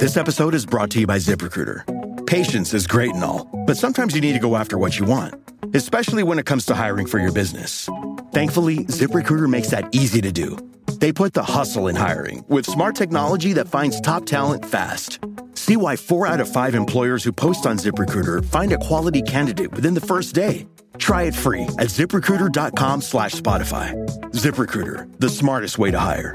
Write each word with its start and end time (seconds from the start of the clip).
This 0.00 0.16
episode 0.16 0.54
is 0.54 0.64
brought 0.64 0.88
to 0.92 1.00
you 1.00 1.06
by 1.06 1.18
ZipRecruiter. 1.18 2.26
Patience 2.26 2.72
is 2.72 2.86
great 2.86 3.12
and 3.12 3.22
all, 3.22 3.44
but 3.66 3.76
sometimes 3.76 4.14
you 4.14 4.22
need 4.22 4.32
to 4.32 4.38
go 4.38 4.56
after 4.56 4.78
what 4.78 4.98
you 4.98 5.04
want, 5.04 5.34
especially 5.74 6.22
when 6.22 6.38
it 6.38 6.46
comes 6.46 6.64
to 6.68 6.74
hiring 6.74 7.06
for 7.06 7.18
your 7.18 7.32
business. 7.32 7.86
Thankfully, 8.32 8.86
ZipRecruiter 8.86 9.46
makes 9.46 9.68
that 9.72 9.94
easy 9.94 10.22
to 10.22 10.32
do. 10.32 10.56
They 11.00 11.12
put 11.12 11.34
the 11.34 11.42
hustle 11.42 11.86
in 11.88 11.96
hiring 11.96 12.46
with 12.48 12.64
smart 12.64 12.94
technology 12.94 13.52
that 13.52 13.68
finds 13.68 14.00
top 14.00 14.24
talent 14.24 14.64
fast. 14.64 15.18
See 15.52 15.76
why 15.76 15.96
four 15.96 16.26
out 16.26 16.40
of 16.40 16.50
five 16.50 16.74
employers 16.74 17.22
who 17.22 17.30
post 17.30 17.66
on 17.66 17.76
ZipRecruiter 17.76 18.42
find 18.46 18.72
a 18.72 18.78
quality 18.78 19.20
candidate 19.20 19.72
within 19.74 19.92
the 19.92 20.00
first 20.00 20.34
day. 20.34 20.66
Try 20.96 21.24
it 21.24 21.34
free 21.34 21.64
at 21.78 21.88
ziprecruiter.com 21.88 23.02
slash 23.02 23.34
Spotify. 23.34 23.92
ZipRecruiter, 24.30 25.20
the 25.20 25.28
smartest 25.28 25.76
way 25.78 25.90
to 25.90 25.98
hire. 25.98 26.34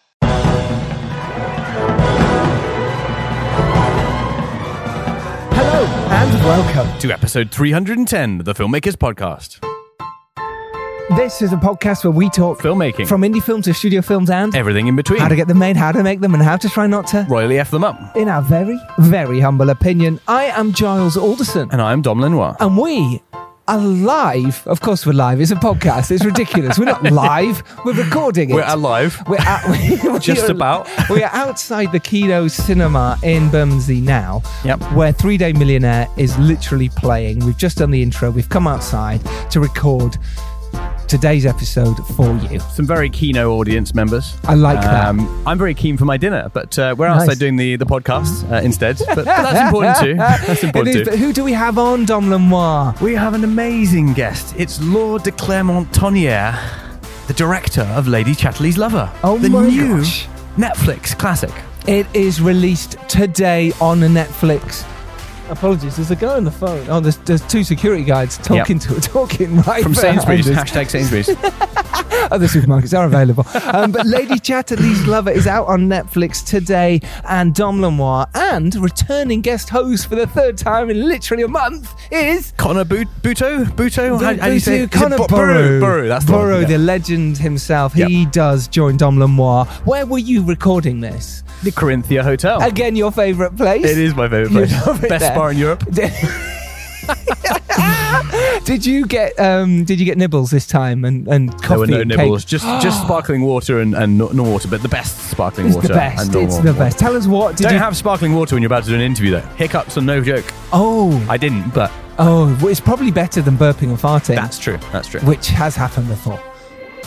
Hello 5.53 5.85
and 6.09 6.33
welcome. 6.45 6.99
to 6.99 7.11
episode 7.11 7.51
310 7.51 8.39
of 8.39 8.45
the 8.45 8.53
Filmmakers 8.53 8.95
Podcast. 8.95 9.59
This 11.17 11.41
is 11.41 11.51
a 11.51 11.57
podcast 11.57 12.03
where 12.05 12.11
we 12.11 12.29
talk 12.29 12.59
Filmmaking. 12.59 13.07
from 13.07 13.21
indie 13.21 13.43
films 13.43 13.65
to 13.65 13.73
studio 13.73 14.01
films 14.01 14.29
and 14.29 14.55
Everything 14.55 14.87
in 14.87 14.95
between. 14.95 15.19
how 15.19 15.27
to 15.27 15.35
get 15.35 15.47
them 15.47 15.59
made, 15.59 15.75
how 15.75 15.91
to 15.91 16.03
make 16.03 16.21
them, 16.21 16.33
and 16.33 16.41
how 16.41 16.55
to 16.57 16.69
try 16.69 16.87
not 16.87 17.05
to. 17.07 17.25
Royally 17.29 17.59
F 17.59 17.69
them 17.71 17.83
up. 17.83 18.15
In 18.15 18.29
our 18.29 18.41
very, 18.41 18.79
very 18.99 19.39
humble 19.41 19.69
opinion, 19.69 20.19
I 20.27 20.45
am 20.45 20.71
Giles 20.73 21.17
Alderson, 21.17 21.69
And 21.71 21.81
I'm 21.81 22.01
Dom 22.01 22.21
Lenoir. 22.21 22.55
and 22.59 22.77
we 22.77 23.21
are 23.71 23.79
live. 23.79 24.67
Of 24.67 24.81
course, 24.81 25.05
we're 25.05 25.13
live. 25.13 25.39
It's 25.39 25.51
a 25.51 25.55
podcast. 25.55 26.11
It's 26.11 26.25
ridiculous. 26.25 26.77
we're 26.77 26.85
not 26.85 27.03
live. 27.03 27.63
We're 27.85 27.93
recording 27.93 28.49
it. 28.49 28.53
We're 28.53 28.65
alive. 28.67 29.17
We're 29.27 29.37
at, 29.39 29.65
we, 30.11 30.19
Just 30.19 30.49
are- 30.49 30.51
about. 30.51 30.89
We 31.09 31.23
are 31.23 31.31
outside 31.33 31.93
the 31.93 31.99
Kino 31.99 32.49
Cinema 32.49 33.17
in 33.23 33.49
Bermondsey 33.49 34.01
now, 34.01 34.41
Yep. 34.65 34.81
where 34.93 35.13
Three 35.13 35.37
Day 35.37 35.53
Millionaire 35.53 36.09
is 36.17 36.37
literally 36.37 36.89
playing. 36.89 37.45
We've 37.45 37.57
just 37.57 37.77
done 37.77 37.91
the 37.91 38.01
intro. 38.01 38.29
We've 38.29 38.49
come 38.49 38.67
outside 38.67 39.21
to 39.51 39.61
record 39.61 40.17
today's 41.11 41.45
episode 41.45 41.97
for 42.15 42.33
you. 42.49 42.57
Some 42.73 42.87
very 42.87 43.09
Kino 43.09 43.51
audience 43.55 43.93
members. 43.93 44.33
I 44.45 44.55
like 44.55 44.79
that. 44.79 45.13
I'm 45.45 45.57
very 45.57 45.73
keen 45.73 45.97
for 45.97 46.05
my 46.05 46.15
dinner, 46.15 46.49
but 46.53 46.79
uh, 46.79 46.95
we're 46.97 47.09
Nice. 47.09 47.23
outside 47.23 47.37
doing 47.37 47.57
the, 47.57 47.75
the 47.75 47.85
podcast 47.85 48.49
uh, 48.49 48.61
instead. 48.63 48.97
But, 49.11 49.15
but 49.15 49.25
that's 49.25 49.59
important 49.59 49.97
too. 49.97 50.15
That's 50.15 50.63
important 50.63 50.95
is, 50.95 51.01
too. 51.03 51.09
but 51.11 51.19
who 51.19 51.33
do 51.33 51.43
we 51.43 51.51
have 51.51 51.77
on, 51.77 52.05
Dom 52.05 52.29
Lenoir? 52.29 52.95
We 53.01 53.13
have 53.15 53.33
an 53.33 53.43
amazing 53.43 54.13
guest. 54.13 54.55
It's 54.57 54.79
Laure 54.81 55.19
de 55.19 55.31
Clermont-Tonnerre, 55.31 56.57
the 57.27 57.33
director 57.33 57.81
of 57.81 58.07
Lady 58.07 58.33
Chatterley's 58.33 58.77
Lover. 58.77 59.11
Oh 59.21 59.37
the 59.37 59.49
my 59.49 59.67
new 59.67 59.97
gosh. 59.97 60.27
Netflix 60.55 61.17
classic. 61.17 61.51
It 61.87 62.07
is 62.13 62.39
released 62.41 62.95
today 63.09 63.73
on 63.81 63.99
Netflix. 63.99 64.85
Apologies, 65.51 65.97
there's 65.97 66.11
a 66.11 66.15
guy 66.15 66.37
on 66.37 66.45
the 66.45 66.51
phone. 66.51 66.87
Oh, 66.89 66.99
there's, 67.01 67.17
there's 67.19 67.45
two 67.47 67.63
security 67.63 68.03
guards 68.05 68.37
talking 68.37 68.79
to 68.79 68.99
talking 69.01 69.57
right 69.63 69.83
From 69.83 69.91
behind 69.91 70.21
Sainsbury's. 70.21 70.49
us. 70.49 70.57
Hashtag 70.57 70.89
Sainsbury's. 70.89 71.29
Other 72.31 72.47
supermarkets 72.47 72.97
are 72.97 73.05
available. 73.05 73.45
Um, 73.75 73.91
but 73.91 74.05
Lady 74.05 74.35
Chatterley's 74.39 75.05
Lover 75.07 75.31
is 75.31 75.47
out 75.47 75.67
on 75.67 75.89
Netflix 75.89 76.45
today, 76.45 77.01
and 77.27 77.53
Dom 77.53 77.81
Lenoir 77.81 78.27
and 78.33 78.73
returning 78.75 79.41
guest 79.41 79.67
host 79.69 80.07
for 80.07 80.15
the 80.15 80.25
third 80.27 80.57
time 80.57 80.89
in 80.89 81.05
literally 81.07 81.43
a 81.43 81.47
month 81.49 81.93
is 82.11 82.53
Conor 82.55 82.85
Bu- 82.85 83.03
Buto? 83.21 83.65
Buto? 83.65 84.21
How, 84.21 84.35
how 84.37 84.47
do 84.47 84.53
you 84.53 84.59
say 84.61 84.75
it? 84.75 84.79
Is 84.81 84.85
it 84.85 84.91
Conor 84.93 85.17
Bu- 85.17 85.27
Boru. 85.27 85.79
Boru. 85.81 86.07
That's 86.07 86.23
the 86.25 86.31
one, 86.31 86.41
Boru, 86.43 86.59
yeah. 86.61 86.67
the 86.67 86.77
legend 86.77 87.37
himself. 87.37 87.93
He 87.93 88.25
does 88.27 88.69
join 88.69 88.95
Dom 88.95 89.19
Lenoir. 89.19 89.65
Where 89.83 90.05
were 90.05 90.19
you 90.19 90.43
recording 90.45 91.01
this? 91.01 91.43
The 91.63 91.71
Corinthia 91.71 92.23
Hotel. 92.23 92.61
Again, 92.61 92.95
your 92.95 93.11
favourite 93.11 93.55
place? 93.55 93.85
It 93.85 93.97
is 93.97 94.15
my 94.15 94.27
favourite 94.27 94.69
place. 94.69 94.99
Best 95.01 95.19
there. 95.19 95.35
bar 95.35 95.51
in 95.51 95.57
Europe. 95.57 95.83
did 98.63 98.85
you 98.85 99.05
get 99.05 99.37
um, 99.39 99.83
Did 99.83 99.99
you 99.99 100.05
get 100.05 100.17
nibbles 100.17 100.49
this 100.51 100.65
time 100.67 101.05
and 101.05 101.27
and 101.27 101.51
coffee? 101.61 101.67
There 101.67 101.99
were 101.99 102.05
no 102.05 102.15
nibbles, 102.15 102.43
cake? 102.43 102.49
just 102.49 102.65
just 102.83 103.01
sparkling 103.01 103.41
water 103.41 103.79
and, 103.79 103.93
and 103.95 104.17
no, 104.17 104.27
no 104.29 104.43
water, 104.43 104.67
but 104.67 104.81
the 104.81 104.89
best 104.89 105.29
sparkling 105.29 105.67
It's 105.67 105.75
water. 105.75 105.89
the 105.89 105.93
best. 105.93 106.27
And 106.33 106.43
It's 106.43 106.57
the 106.57 106.63
water. 106.67 106.79
best. 106.79 106.99
Tell 106.99 107.15
us 107.15 107.27
what 107.27 107.57
did 107.57 107.63
Don't 107.63 107.73
you? 107.73 107.79
have 107.79 107.95
sparkling 107.97 108.33
water 108.33 108.55
when 108.55 108.61
you're 108.63 108.67
about 108.67 108.83
to 108.85 108.89
do 108.89 108.95
an 108.95 109.01
interview, 109.01 109.31
though. 109.31 109.39
Hiccups 109.55 109.97
are 109.97 110.01
no 110.01 110.21
joke. 110.21 110.45
oh, 110.73 111.23
I 111.29 111.37
didn't, 111.37 111.73
but 111.73 111.91
oh, 112.19 112.55
well, 112.61 112.67
it's 112.69 112.79
probably 112.79 113.11
better 113.11 113.41
than 113.41 113.57
burping 113.57 113.89
and 113.89 113.97
farting. 113.97 114.35
that's 114.35 114.57
true. 114.59 114.77
That's 114.91 115.07
true. 115.07 115.21
which 115.21 115.47
has 115.49 115.75
happened 115.75 116.07
before. 116.07 116.41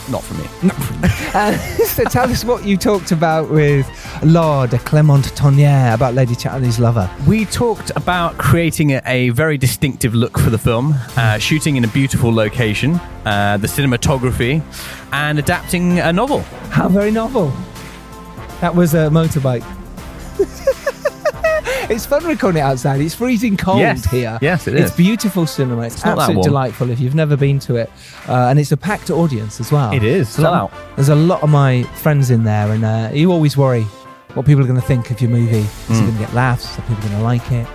Not 0.09 0.23
for 0.23 0.35
me. 0.35 0.47
Uh, 1.33 1.57
so 1.85 2.03
tell 2.03 2.29
us 2.29 2.45
what 2.45 2.63
you 2.63 2.77
talked 2.77 3.11
about 3.11 3.49
with 3.49 3.87
Laure 4.23 4.67
de 4.67 4.77
Clermont 4.77 5.25
Tonnerre 5.35 5.93
about 5.93 6.13
Lady 6.13 6.35
Chatterley's 6.35 6.79
lover. 6.79 7.09
We 7.27 7.45
talked 7.45 7.91
about 7.95 8.37
creating 8.37 8.91
a, 8.91 9.01
a 9.05 9.29
very 9.29 9.57
distinctive 9.57 10.13
look 10.13 10.37
for 10.37 10.49
the 10.49 10.59
film, 10.59 10.93
uh, 11.17 11.39
shooting 11.39 11.75
in 11.75 11.83
a 11.83 11.87
beautiful 11.87 12.33
location, 12.33 12.95
uh, 13.25 13.57
the 13.57 13.67
cinematography, 13.67 14.61
and 15.11 15.39
adapting 15.39 15.99
a 15.99 16.13
novel. 16.13 16.41
How 16.69 16.87
very 16.87 17.11
novel. 17.11 17.51
That 18.61 18.75
was 18.75 18.93
a 18.93 19.09
motorbike. 19.09 19.63
It's 21.89 22.05
fun 22.05 22.23
recording 22.25 22.59
it 22.59 22.63
outside. 22.63 22.99
It's 23.01 23.15
freezing 23.15 23.57
cold 23.57 23.79
Yes. 23.79 24.05
here. 24.09 24.37
Yes, 24.41 24.67
it 24.67 24.75
It's 24.75 24.95
beautiful 24.95 25.45
cinema. 25.45 25.83
It's, 25.83 26.03
not 26.03 26.15
that 26.15 26.21
absolutely 26.23 26.43
delightful 26.43 26.89
if 26.89 26.99
you've 26.99 27.15
never 27.15 27.37
been 27.37 27.59
to 27.59 27.75
it. 27.75 27.89
Uh, 28.27 28.47
and 28.49 28.59
it's 28.59 28.71
a 28.71 28.77
packed 28.77 29.09
audience 29.09 29.59
as 29.59 29.71
well. 29.71 29.93
It 29.93 30.03
is. 30.03 30.35
There's 30.35 30.47
a, 30.47 30.51
lot, 30.51 30.73
there's 30.95 31.09
a 31.09 31.15
lot 31.15 31.43
of 31.43 31.49
my 31.49 31.83
friends 31.95 32.31
in 32.31 32.43
there, 32.43 32.71
and 32.71 32.83
uh, 32.85 33.09
you 33.13 33.31
always 33.31 33.55
worry 33.57 33.83
what 34.33 34.45
people 34.45 34.63
are 34.63 34.67
going 34.67 34.79
to 34.79 34.85
think 34.87 35.11
of 35.11 35.21
your 35.21 35.29
movie. 35.29 35.59
Is 35.59 35.67
Mm. 35.89 35.91
it 35.91 36.01
going 36.01 36.13
to 36.13 36.19
get 36.19 36.33
laughs? 36.33 36.77
Are 36.77 36.81
people 36.83 37.03
going 37.03 37.17
to 37.17 37.21
like 37.23 37.51
it? 37.51 37.67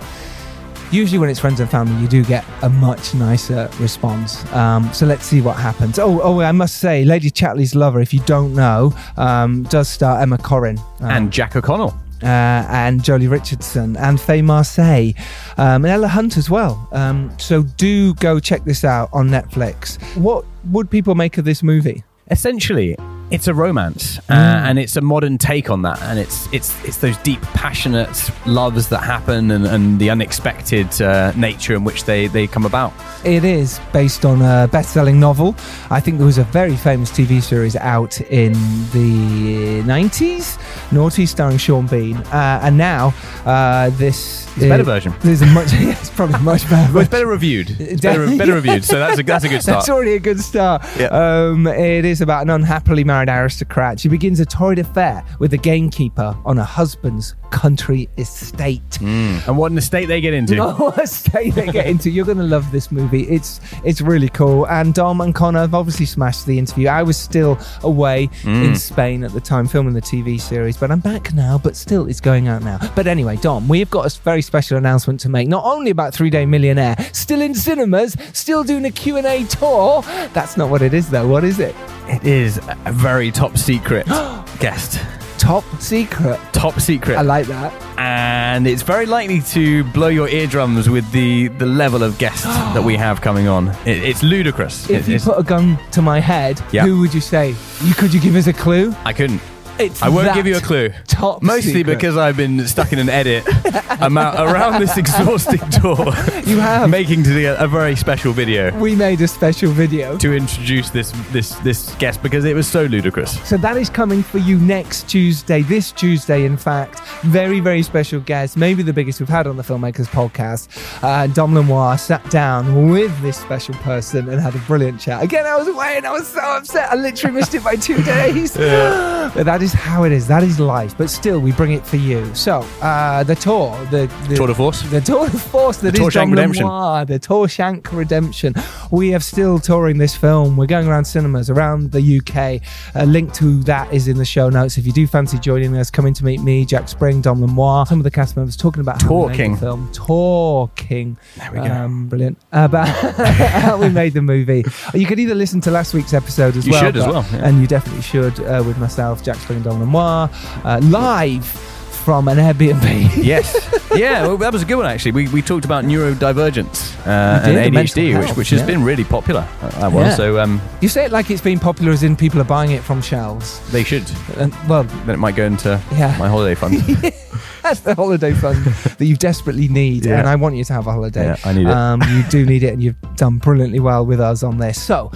Usually, 0.91 1.17
when 1.19 1.29
it's 1.29 1.39
friends 1.39 1.61
and 1.61 1.69
family, 1.69 1.95
you 2.01 2.07
do 2.09 2.21
get 2.25 2.43
a 2.63 2.69
much 2.69 3.13
nicer 3.15 3.69
response. 3.79 4.45
Um, 4.53 4.91
so 4.93 5.05
let's 5.05 5.25
see 5.25 5.39
what 5.39 5.55
happens. 5.55 5.97
Oh, 5.97 6.19
oh, 6.21 6.41
I 6.41 6.51
must 6.51 6.79
say, 6.79 7.05
Lady 7.05 7.31
Chatterley's 7.31 7.73
Lover, 7.75 8.01
if 8.01 8.13
you 8.13 8.19
don't 8.25 8.53
know, 8.53 8.93
um, 9.15 9.63
does 9.63 9.87
star 9.87 10.19
Emma 10.21 10.37
Corrin 10.37 10.77
uh, 11.01 11.05
And 11.05 11.31
Jack 11.31 11.55
O'Connell. 11.55 11.97
Uh, 12.23 12.65
and 12.69 13.01
Joely 13.01 13.29
Richardson 13.29 13.97
and 13.97 14.19
Faye 14.19 14.41
Marsay 14.41 15.17
um, 15.57 15.85
and 15.85 15.87
Ella 15.87 16.07
Hunt 16.07 16.37
as 16.37 16.49
well. 16.49 16.87
Um, 16.91 17.35
so 17.39 17.63
do 17.63 18.13
go 18.15 18.39
check 18.39 18.63
this 18.63 18.83
out 18.83 19.09
on 19.11 19.29
Netflix. 19.29 19.99
What 20.15 20.45
would 20.65 20.89
people 20.89 21.15
make 21.15 21.37
of 21.37 21.45
this 21.45 21.63
movie? 21.63 22.03
essentially 22.31 22.95
it's 23.31 23.47
a 23.47 23.53
romance 23.53 24.19
uh, 24.29 24.33
Mm. 24.33 24.69
and 24.69 24.79
it's 24.79 24.95
a 24.95 25.01
modern 25.01 25.37
take 25.37 25.69
on 25.69 25.81
that 25.83 26.01
and 26.03 26.19
it's 26.19 26.47
it's 26.53 26.71
it's 26.83 26.97
those 26.97 27.17
deep 27.17 27.41
passionate 27.53 28.29
loves 28.45 28.89
that 28.89 28.99
happen 29.03 29.51
and, 29.51 29.65
and 29.65 29.99
the 29.99 30.09
unexpected 30.09 31.01
uh, 31.01 31.31
nature 31.35 31.73
in 31.75 31.83
which 31.83 32.03
they 32.05 32.27
they 32.27 32.47
come 32.47 32.65
about 32.65 32.91
It 33.23 33.43
is 33.43 33.79
based 33.93 34.25
on 34.25 34.41
a 34.41 34.67
best-selling 34.71 35.19
novel. 35.19 35.55
I 35.91 35.99
think 35.99 36.17
there 36.17 36.25
was 36.25 36.37
a 36.39 36.43
very 36.45 36.75
famous 36.75 37.11
TV 37.11 37.39
series 37.41 37.75
out 37.75 38.19
in 38.21 38.53
the 38.91 39.81
90s, 39.83 40.57
Naughty, 40.91 41.25
starring 41.25 41.57
Sean 41.57 41.85
Bean, 41.87 42.17
uh, 42.17 42.59
and 42.63 42.77
now 42.77 43.13
uh, 43.45 43.89
this 43.91 44.47
It's 44.55 44.65
a 44.65 44.69
better 44.69 44.83
version. 44.83 45.13
There's 45.21 45.41
a 45.41 45.45
much. 45.47 45.71
yeah, 45.79 45.91
it's 45.91 46.09
probably 46.09 46.39
much 46.39 46.67
better. 46.69 46.91
well, 46.93 47.01
it's 47.01 47.11
better 47.11 47.27
reviewed 47.27 47.69
it's 47.79 48.01
better, 48.01 48.25
better 48.37 48.55
reviewed 48.55 48.83
so 48.83 48.97
that's 48.99 49.19
a 49.19 49.23
that's 49.23 49.45
a 49.45 49.49
good 49.49 49.61
start 49.65 49.77
That's 49.79 49.89
already 49.89 50.13
a 50.13 50.19
good 50.19 50.39
start. 50.39 50.81
Yeah. 50.99 51.07
Um, 51.07 51.67
it 51.67 52.05
is 52.05 52.21
about 52.21 52.41
an 52.43 52.49
unhappily 52.49 53.03
married 53.03 53.20
aristocrat. 53.29 53.99
She 53.99 54.09
begins 54.09 54.39
a 54.39 54.45
torrid 54.45 54.79
affair 54.79 55.23
with 55.39 55.51
the 55.51 55.57
gamekeeper 55.57 56.35
on 56.45 56.57
her 56.57 56.63
husband's 56.63 57.35
country 57.51 58.09
estate. 58.17 58.81
Mm. 59.01 59.47
and 59.47 59.57
what 59.57 59.71
an 59.71 59.77
estate 59.77 60.07
they 60.07 60.21
get 60.21 60.33
into 60.33 60.55
what 60.77 60.97
estate 60.97 61.53
they 61.53 61.67
get 61.67 61.87
into. 61.87 62.09
You're 62.09 62.25
going 62.25 62.37
to 62.37 62.43
love 62.43 62.71
this 62.71 62.91
movie. 62.91 63.23
It's 63.23 63.59
it's 63.83 64.01
really 64.01 64.29
cool. 64.29 64.67
And 64.67 64.93
Dom 64.93 65.21
and 65.21 65.35
Conor 65.35 65.59
have 65.59 65.75
obviously 65.75 66.05
smashed 66.05 66.45
the 66.45 66.57
interview. 66.57 66.87
I 66.87 67.03
was 67.03 67.17
still 67.17 67.59
away 67.83 68.23
in 68.43 68.73
mm. 68.73 68.77
Spain 68.77 69.23
at 69.23 69.31
the 69.31 69.41
time 69.41 69.67
filming 69.67 69.93
the 69.93 70.01
TV 70.01 70.39
series, 70.39 70.77
but 70.77 70.91
I'm 70.91 70.99
back 70.99 71.33
now, 71.33 71.57
but 71.57 71.75
still 71.75 72.07
it's 72.07 72.21
going 72.21 72.47
out 72.47 72.63
now. 72.63 72.79
But 72.95 73.07
anyway, 73.07 73.37
Dom, 73.37 73.67
we've 73.67 73.89
got 73.89 74.05
a 74.05 74.21
very 74.21 74.41
special 74.41 74.77
announcement 74.77 75.19
to 75.21 75.29
make. 75.29 75.47
Not 75.47 75.65
only 75.65 75.91
about 75.91 76.13
3-Day 76.13 76.45
Millionaire, 76.45 76.95
still 77.13 77.41
in 77.41 77.53
cinemas, 77.53 78.15
still 78.33 78.63
doing 78.63 78.85
a 78.85 78.91
Q&A 78.91 79.43
tour. 79.45 80.01
That's 80.33 80.57
not 80.57 80.69
what 80.69 80.81
it 80.81 80.93
is 80.93 81.09
though. 81.09 81.27
What 81.27 81.43
is 81.43 81.59
it? 81.59 81.75
it 82.11 82.25
is 82.25 82.57
a 82.85 82.91
very 82.91 83.31
top 83.31 83.57
secret 83.57 84.05
guest 84.59 84.99
Top 85.41 85.63
secret. 85.79 86.39
Top 86.53 86.79
secret. 86.79 87.17
I 87.17 87.23
like 87.23 87.47
that. 87.47 87.73
and 87.97 88.67
it's 88.67 88.83
very 88.83 89.05
likely 89.07 89.41
to 89.41 89.83
blow 89.85 90.07
your 90.07 90.27
eardrums 90.29 90.87
with 90.87 91.11
the, 91.11 91.47
the 91.49 91.65
level 91.65 92.03
of 92.03 92.17
guests 92.19 92.43
that 92.75 92.83
we 92.83 92.95
have 92.95 93.21
coming 93.21 93.47
on. 93.47 93.69
It, 93.85 94.03
it's 94.03 94.21
ludicrous. 94.21 94.87
If 94.89 95.07
It- 95.07 95.09
you 95.09 95.15
it's- 95.15 95.25
put 95.25 95.39
a 95.39 95.43
gun 95.43 95.79
to 95.93 96.01
my 96.01 96.19
head, 96.19 96.61
Yeah. 96.71 96.85
who 96.85 96.99
would 96.99 97.13
you 97.13 97.21
say? 97.21 97.55
You 97.83 97.93
could 97.95 98.13
you 98.13 98.19
give 98.21 98.35
us 98.35 98.45
a 98.47 98.53
clue? 98.53 98.93
I 99.03 99.13
couldn't. 99.13 99.41
It's 99.81 100.01
I 100.03 100.09
won't 100.09 100.25
that 100.25 100.35
give 100.35 100.45
you 100.45 100.57
a 100.57 100.61
clue. 100.61 100.89
Top 101.07 101.41
Mostly 101.41 101.73
secret. 101.73 101.95
because 101.95 102.15
I've 102.17 102.37
been 102.37 102.67
stuck 102.67 102.93
in 102.93 102.99
an 102.99 103.09
edit 103.09 103.43
amount, 104.01 104.39
around 104.39 104.79
this 104.79 104.95
exhausting 104.97 105.59
tour, 105.81 106.05
you 106.45 106.59
have. 106.59 106.89
making 106.89 107.23
to 107.23 107.29
the, 107.33 107.45
a 107.63 107.67
very 107.67 107.95
special 107.95 108.31
video 108.31 108.77
we 108.79 108.95
made 108.95 109.21
a 109.21 109.27
special 109.27 109.71
video. 109.71 110.17
to 110.19 110.33
introduce 110.33 110.89
this 110.91 111.11
this 111.31 111.55
this 111.59 111.93
guest 111.95 112.21
because 112.21 112.45
it 112.45 112.55
was 112.55 112.67
so 112.67 112.83
ludicrous. 112.83 113.39
So 113.47 113.57
that 113.57 113.77
is 113.77 113.89
coming 113.89 114.21
for 114.23 114.37
you 114.37 114.57
next 114.59 115.07
Tuesday, 115.09 115.61
this 115.63 115.91
Tuesday, 115.91 116.45
in 116.45 116.57
fact. 116.57 116.99
Very, 117.23 117.59
very 117.59 117.81
special 117.83 118.19
guest, 118.19 118.57
maybe 118.57 118.83
the 118.83 118.93
biggest 118.93 119.19
we've 119.19 119.29
had 119.29 119.47
on 119.47 119.57
the 119.57 119.63
Filmmakers 119.63 120.07
podcast. 120.07 120.67
Uh, 121.03 121.27
Dom 121.27 121.55
Lenoir 121.55 121.97
sat 121.97 122.27
down 122.29 122.89
with 122.91 123.17
this 123.21 123.37
special 123.37 123.73
person 123.75 124.29
and 124.29 124.39
had 124.39 124.55
a 124.55 124.59
brilliant 124.59 124.99
chat. 125.01 125.23
Again, 125.23 125.45
I 125.45 125.55
was 125.57 125.67
away 125.67 125.95
and 125.97 126.05
I 126.05 126.11
was 126.11 126.27
so 126.27 126.41
upset. 126.41 126.91
I 126.91 126.95
literally 126.95 127.35
missed 127.35 127.53
it 127.55 127.63
by 127.63 127.75
two 127.75 128.01
days. 128.03 128.55
But 129.33 129.45
that 129.45 129.61
is 129.61 129.70
how 129.73 130.03
it 130.03 130.11
is. 130.11 130.27
That 130.27 130.43
is 130.43 130.59
life. 130.59 130.97
But 130.97 131.09
still, 131.09 131.39
we 131.39 131.51
bring 131.51 131.71
it 131.73 131.85
for 131.85 131.97
you. 131.97 132.33
So, 132.35 132.59
uh, 132.81 133.23
the 133.23 133.35
tour, 133.35 133.77
the, 133.91 134.07
the 134.27 134.35
Tour 134.35 134.47
de 134.47 134.55
force. 134.55 134.81
the 134.83 135.01
Tour 135.01 135.27
de 135.29 135.37
Force 135.37 135.77
that 135.77 135.95
The 135.95 136.03
is 136.05 136.13
Dom 136.13 136.31
Redemption. 136.31 136.63
Lenoir, 136.65 137.05
the 137.05 137.19
Torshank 137.19 137.91
Redemption. 137.91 138.53
We 138.91 139.13
are 139.15 139.19
still 139.19 139.59
touring 139.59 139.97
this 139.97 140.15
film. 140.15 140.57
We're 140.57 140.65
going 140.65 140.87
around 140.87 141.05
cinemas 141.05 141.49
around 141.49 141.91
the 141.91 142.19
UK. 142.19 142.61
A 142.95 143.05
link 143.05 143.33
to 143.35 143.61
that 143.63 143.91
is 143.93 144.07
in 144.07 144.17
the 144.17 144.25
show 144.25 144.49
notes. 144.49 144.77
If 144.77 144.85
you 144.85 144.91
do 144.93 145.07
fancy 145.07 145.37
joining 145.39 145.75
us, 145.77 145.89
come 145.91 146.05
in 146.05 146.13
to 146.15 146.25
meet 146.25 146.41
me, 146.41 146.65
Jack 146.65 146.87
Spring, 146.89 147.21
Dom 147.21 147.41
Lenoir, 147.41 147.85
some 147.85 147.99
of 147.99 148.03
the 148.03 148.11
cast 148.11 148.35
members 148.35 148.55
talking 148.57 148.81
about 148.81 149.01
how 149.01 149.09
we 149.13 149.27
made 149.27 149.37
Talking. 149.37 149.51
the 149.53 149.57
film. 149.59 149.91
Talking. 149.93 151.17
There 151.37 151.51
we 151.51 151.57
go. 151.59 151.63
Um, 151.73 152.07
brilliant. 152.07 152.37
About 152.51 152.87
how 153.17 153.77
we 153.77 153.89
made 153.89 154.13
the 154.13 154.21
movie. 154.21 154.63
You 154.93 155.05
could 155.05 155.19
either 155.19 155.35
listen 155.35 155.61
to 155.61 155.71
last 155.71 155.93
week's 155.93 156.13
episode 156.13 156.55
as 156.57 156.65
You 156.65 156.73
well. 156.73 156.81
should 156.83 156.97
as 156.97 157.07
well, 157.07 157.25
yeah. 157.31 157.47
And 157.47 157.61
you 157.61 157.67
definitely 157.67 158.01
should 158.01 158.39
uh, 158.41 158.63
with 158.65 158.77
myself, 158.77 159.23
Jack 159.23 159.37
Spring, 159.37 159.60
Dom 159.61 159.79
Lenoir, 159.79 160.29
uh, 160.63 160.79
live 160.83 161.70
from 162.01 162.27
an 162.27 162.37
Airbnb. 162.37 163.09
Yes. 163.21 163.53
yeah, 163.95 164.23
well, 164.25 164.37
that 164.37 164.51
was 164.51 164.63
a 164.63 164.65
good 164.65 164.75
one 164.75 164.85
actually. 164.85 165.11
We, 165.11 165.27
we 165.29 165.41
talked 165.41 165.63
about 165.65 165.85
neurodivergence 165.85 166.97
uh, 167.05 167.45
did, 167.45 167.57
and 167.57 167.75
ADHD, 167.75 168.19
which, 168.19 168.35
which 168.35 168.49
has 168.49 168.61
yeah. 168.61 168.65
been 168.65 168.83
really 168.83 169.03
popular. 169.03 169.47
Uh, 169.61 169.69
that 169.79 169.91
one. 169.91 170.05
Yeah. 170.05 170.15
So 170.15 170.39
um, 170.39 170.61
You 170.81 170.89
say 170.89 171.05
it 171.05 171.11
like 171.11 171.29
it's 171.29 171.41
been 171.41 171.59
popular 171.59 171.91
as 171.91 172.03
in 172.03 172.15
people 172.15 172.41
are 172.41 172.45
buying 172.45 172.71
it 172.71 172.81
from 172.83 173.01
shelves. 173.01 173.59
they 173.71 173.83
should. 173.83 174.09
And 174.37 174.53
well, 174.67 174.83
Then 174.83 175.11
it 175.11 175.19
might 175.19 175.35
go 175.35 175.45
into 175.45 175.79
Yeah. 175.91 176.15
my 176.17 176.27
holiday 176.27 176.55
fund. 176.55 176.75
that's 177.61 177.81
the 177.81 177.93
holiday 177.95 178.33
fund 178.33 178.63
that 178.65 179.05
you 179.05 179.15
desperately 179.15 179.67
need, 179.67 180.05
Yeah. 180.05 180.19
and 180.19 180.27
I 180.27 180.35
want 180.35 180.55
you 180.55 180.63
to 180.63 180.73
have 180.73 180.87
a 180.87 180.91
holiday. 180.91 181.25
Yeah, 181.25 181.35
I 181.45 181.53
need 181.53 181.67
it. 181.67 181.71
Um, 181.71 182.01
you 182.09 182.23
do 182.23 182.45
need 182.45 182.63
it, 182.63 182.73
and 182.73 182.81
you've 182.81 182.95
done 183.15 183.37
brilliantly 183.37 183.79
well 183.79 184.05
with 184.05 184.19
us 184.19 184.41
on 184.43 184.57
this. 184.57 184.81
So, 184.81 185.11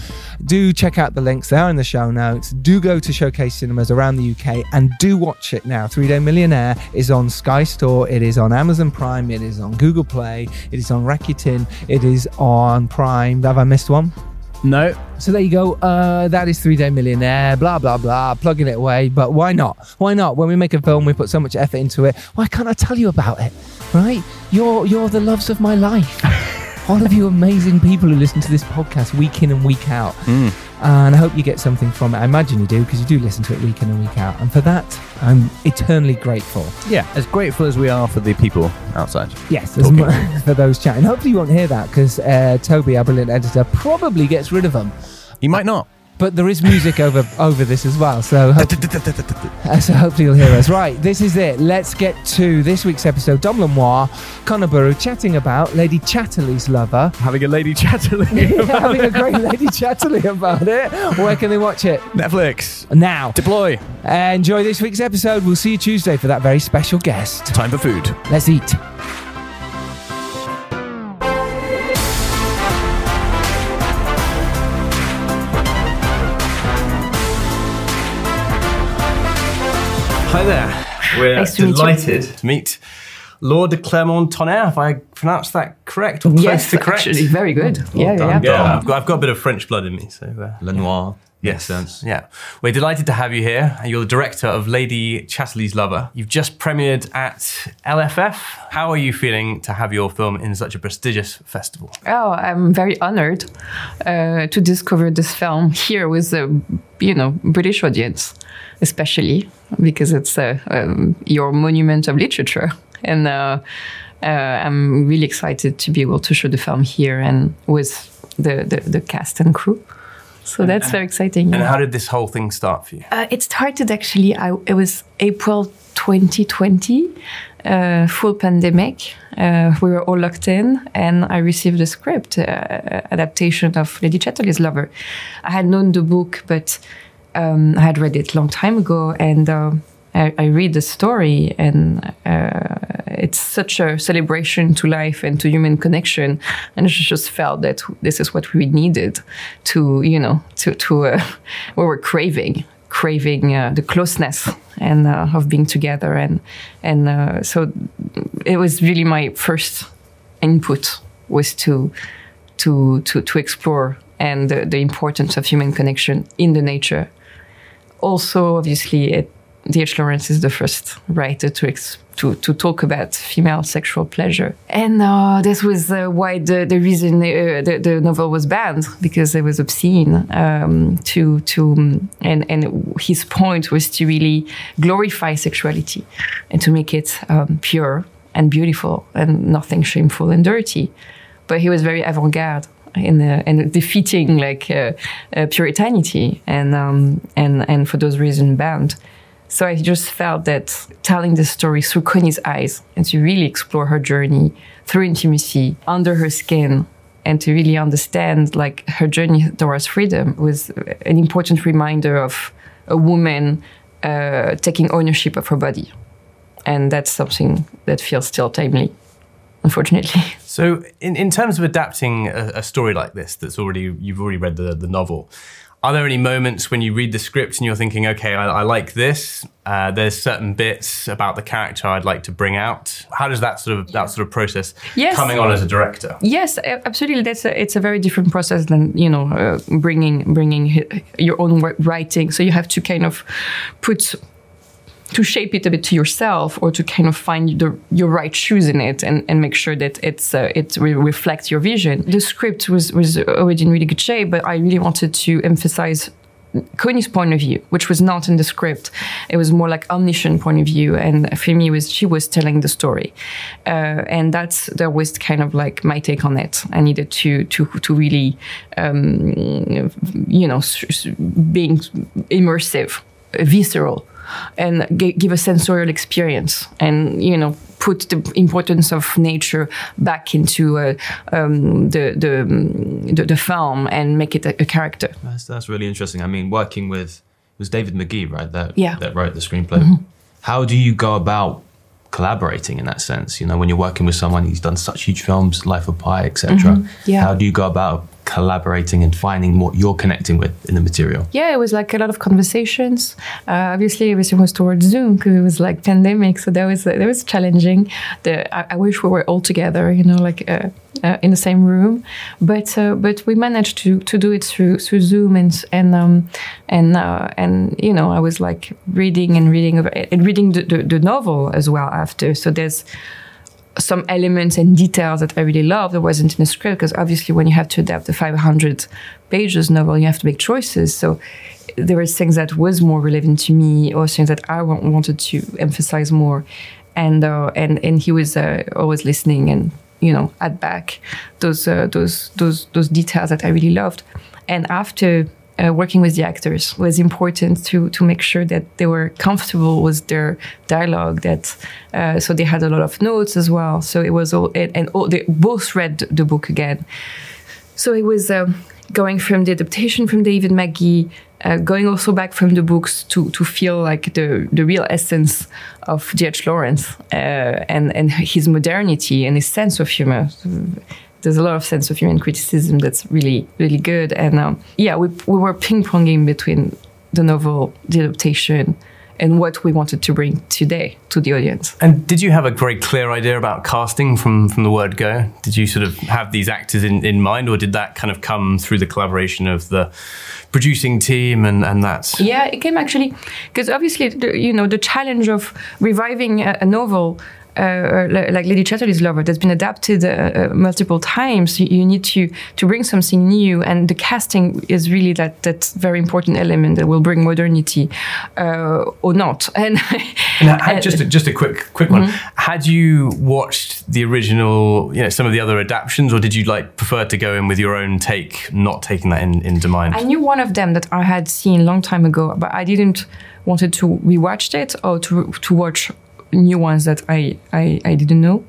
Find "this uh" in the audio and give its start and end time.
228.93-229.91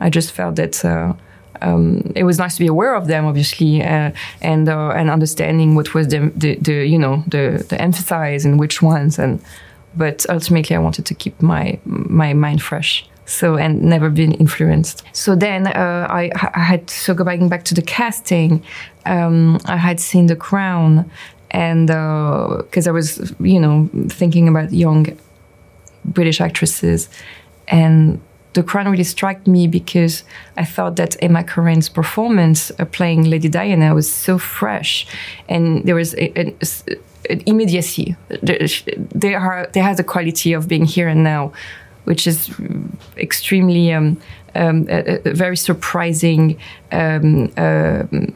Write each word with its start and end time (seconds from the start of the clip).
I 0.00 0.10
just 0.10 0.32
felt 0.32 0.56
that. 0.56 0.84
Uh, 0.84 1.14
um, 1.62 2.12
it 2.14 2.24
was 2.24 2.38
nice 2.38 2.54
to 2.54 2.60
be 2.60 2.66
aware 2.66 2.94
of 2.94 3.06
them, 3.06 3.24
obviously, 3.24 3.82
uh, 3.82 4.10
and 4.40 4.68
uh, 4.68 4.90
and 4.90 5.10
understanding 5.10 5.74
what 5.74 5.94
was 5.94 6.08
the, 6.08 6.32
the, 6.36 6.56
the 6.56 6.86
you 6.86 6.98
know 6.98 7.22
the 7.28 7.64
the 7.68 7.80
emphasis 7.80 8.44
and 8.44 8.58
which 8.58 8.82
ones, 8.82 9.18
and 9.18 9.40
but 9.96 10.26
ultimately 10.28 10.76
I 10.76 10.80
wanted 10.80 11.06
to 11.06 11.14
keep 11.14 11.40
my 11.40 11.78
my 11.84 12.32
mind 12.34 12.62
fresh. 12.62 13.08
So 13.24 13.56
and 13.56 13.80
never 13.82 14.10
been 14.10 14.32
influenced. 14.32 15.04
So 15.12 15.36
then 15.36 15.68
uh, 15.68 16.06
I, 16.10 16.30
I 16.54 16.58
had 16.58 16.90
so 16.90 17.14
going 17.14 17.48
back 17.48 17.64
to 17.66 17.74
the 17.74 17.80
casting, 17.80 18.62
um, 19.06 19.58
I 19.66 19.76
had 19.76 20.00
seen 20.00 20.26
The 20.26 20.36
Crown, 20.36 21.08
and 21.52 21.86
because 21.86 22.88
I 22.88 22.90
was 22.90 23.32
you 23.38 23.60
know 23.60 23.88
thinking 24.08 24.48
about 24.48 24.72
young 24.72 25.16
British 26.04 26.40
actresses, 26.40 27.08
and 27.68 28.20
The 28.54 28.62
Crown 28.62 28.90
really 28.90 29.04
struck 29.04 29.46
me 29.46 29.66
because 29.66 30.24
I 30.56 30.64
thought 30.64 30.96
that 30.96 31.16
Emma 31.22 31.42
Corrin's 31.42 31.88
performance 31.88 32.70
uh, 32.78 32.84
playing 32.84 33.24
Lady 33.24 33.48
Diana 33.48 33.94
was 33.94 34.12
so 34.12 34.38
fresh, 34.38 35.06
and 35.48 35.84
there 35.84 35.94
was 35.94 36.14
an 36.14 36.54
immediacy. 37.46 38.16
There 38.42 39.38
are 39.38 39.68
there 39.72 39.84
has 39.84 39.98
a 39.98 40.04
quality 40.04 40.52
of 40.52 40.68
being 40.68 40.84
here 40.84 41.08
and 41.08 41.22
now, 41.24 41.52
which 42.04 42.26
is 42.26 42.50
extremely 43.16 43.92
um, 43.92 44.20
um, 44.54 44.86
very 45.24 45.56
surprising. 45.56 46.58
Um, 46.90 47.52
um, 47.56 48.34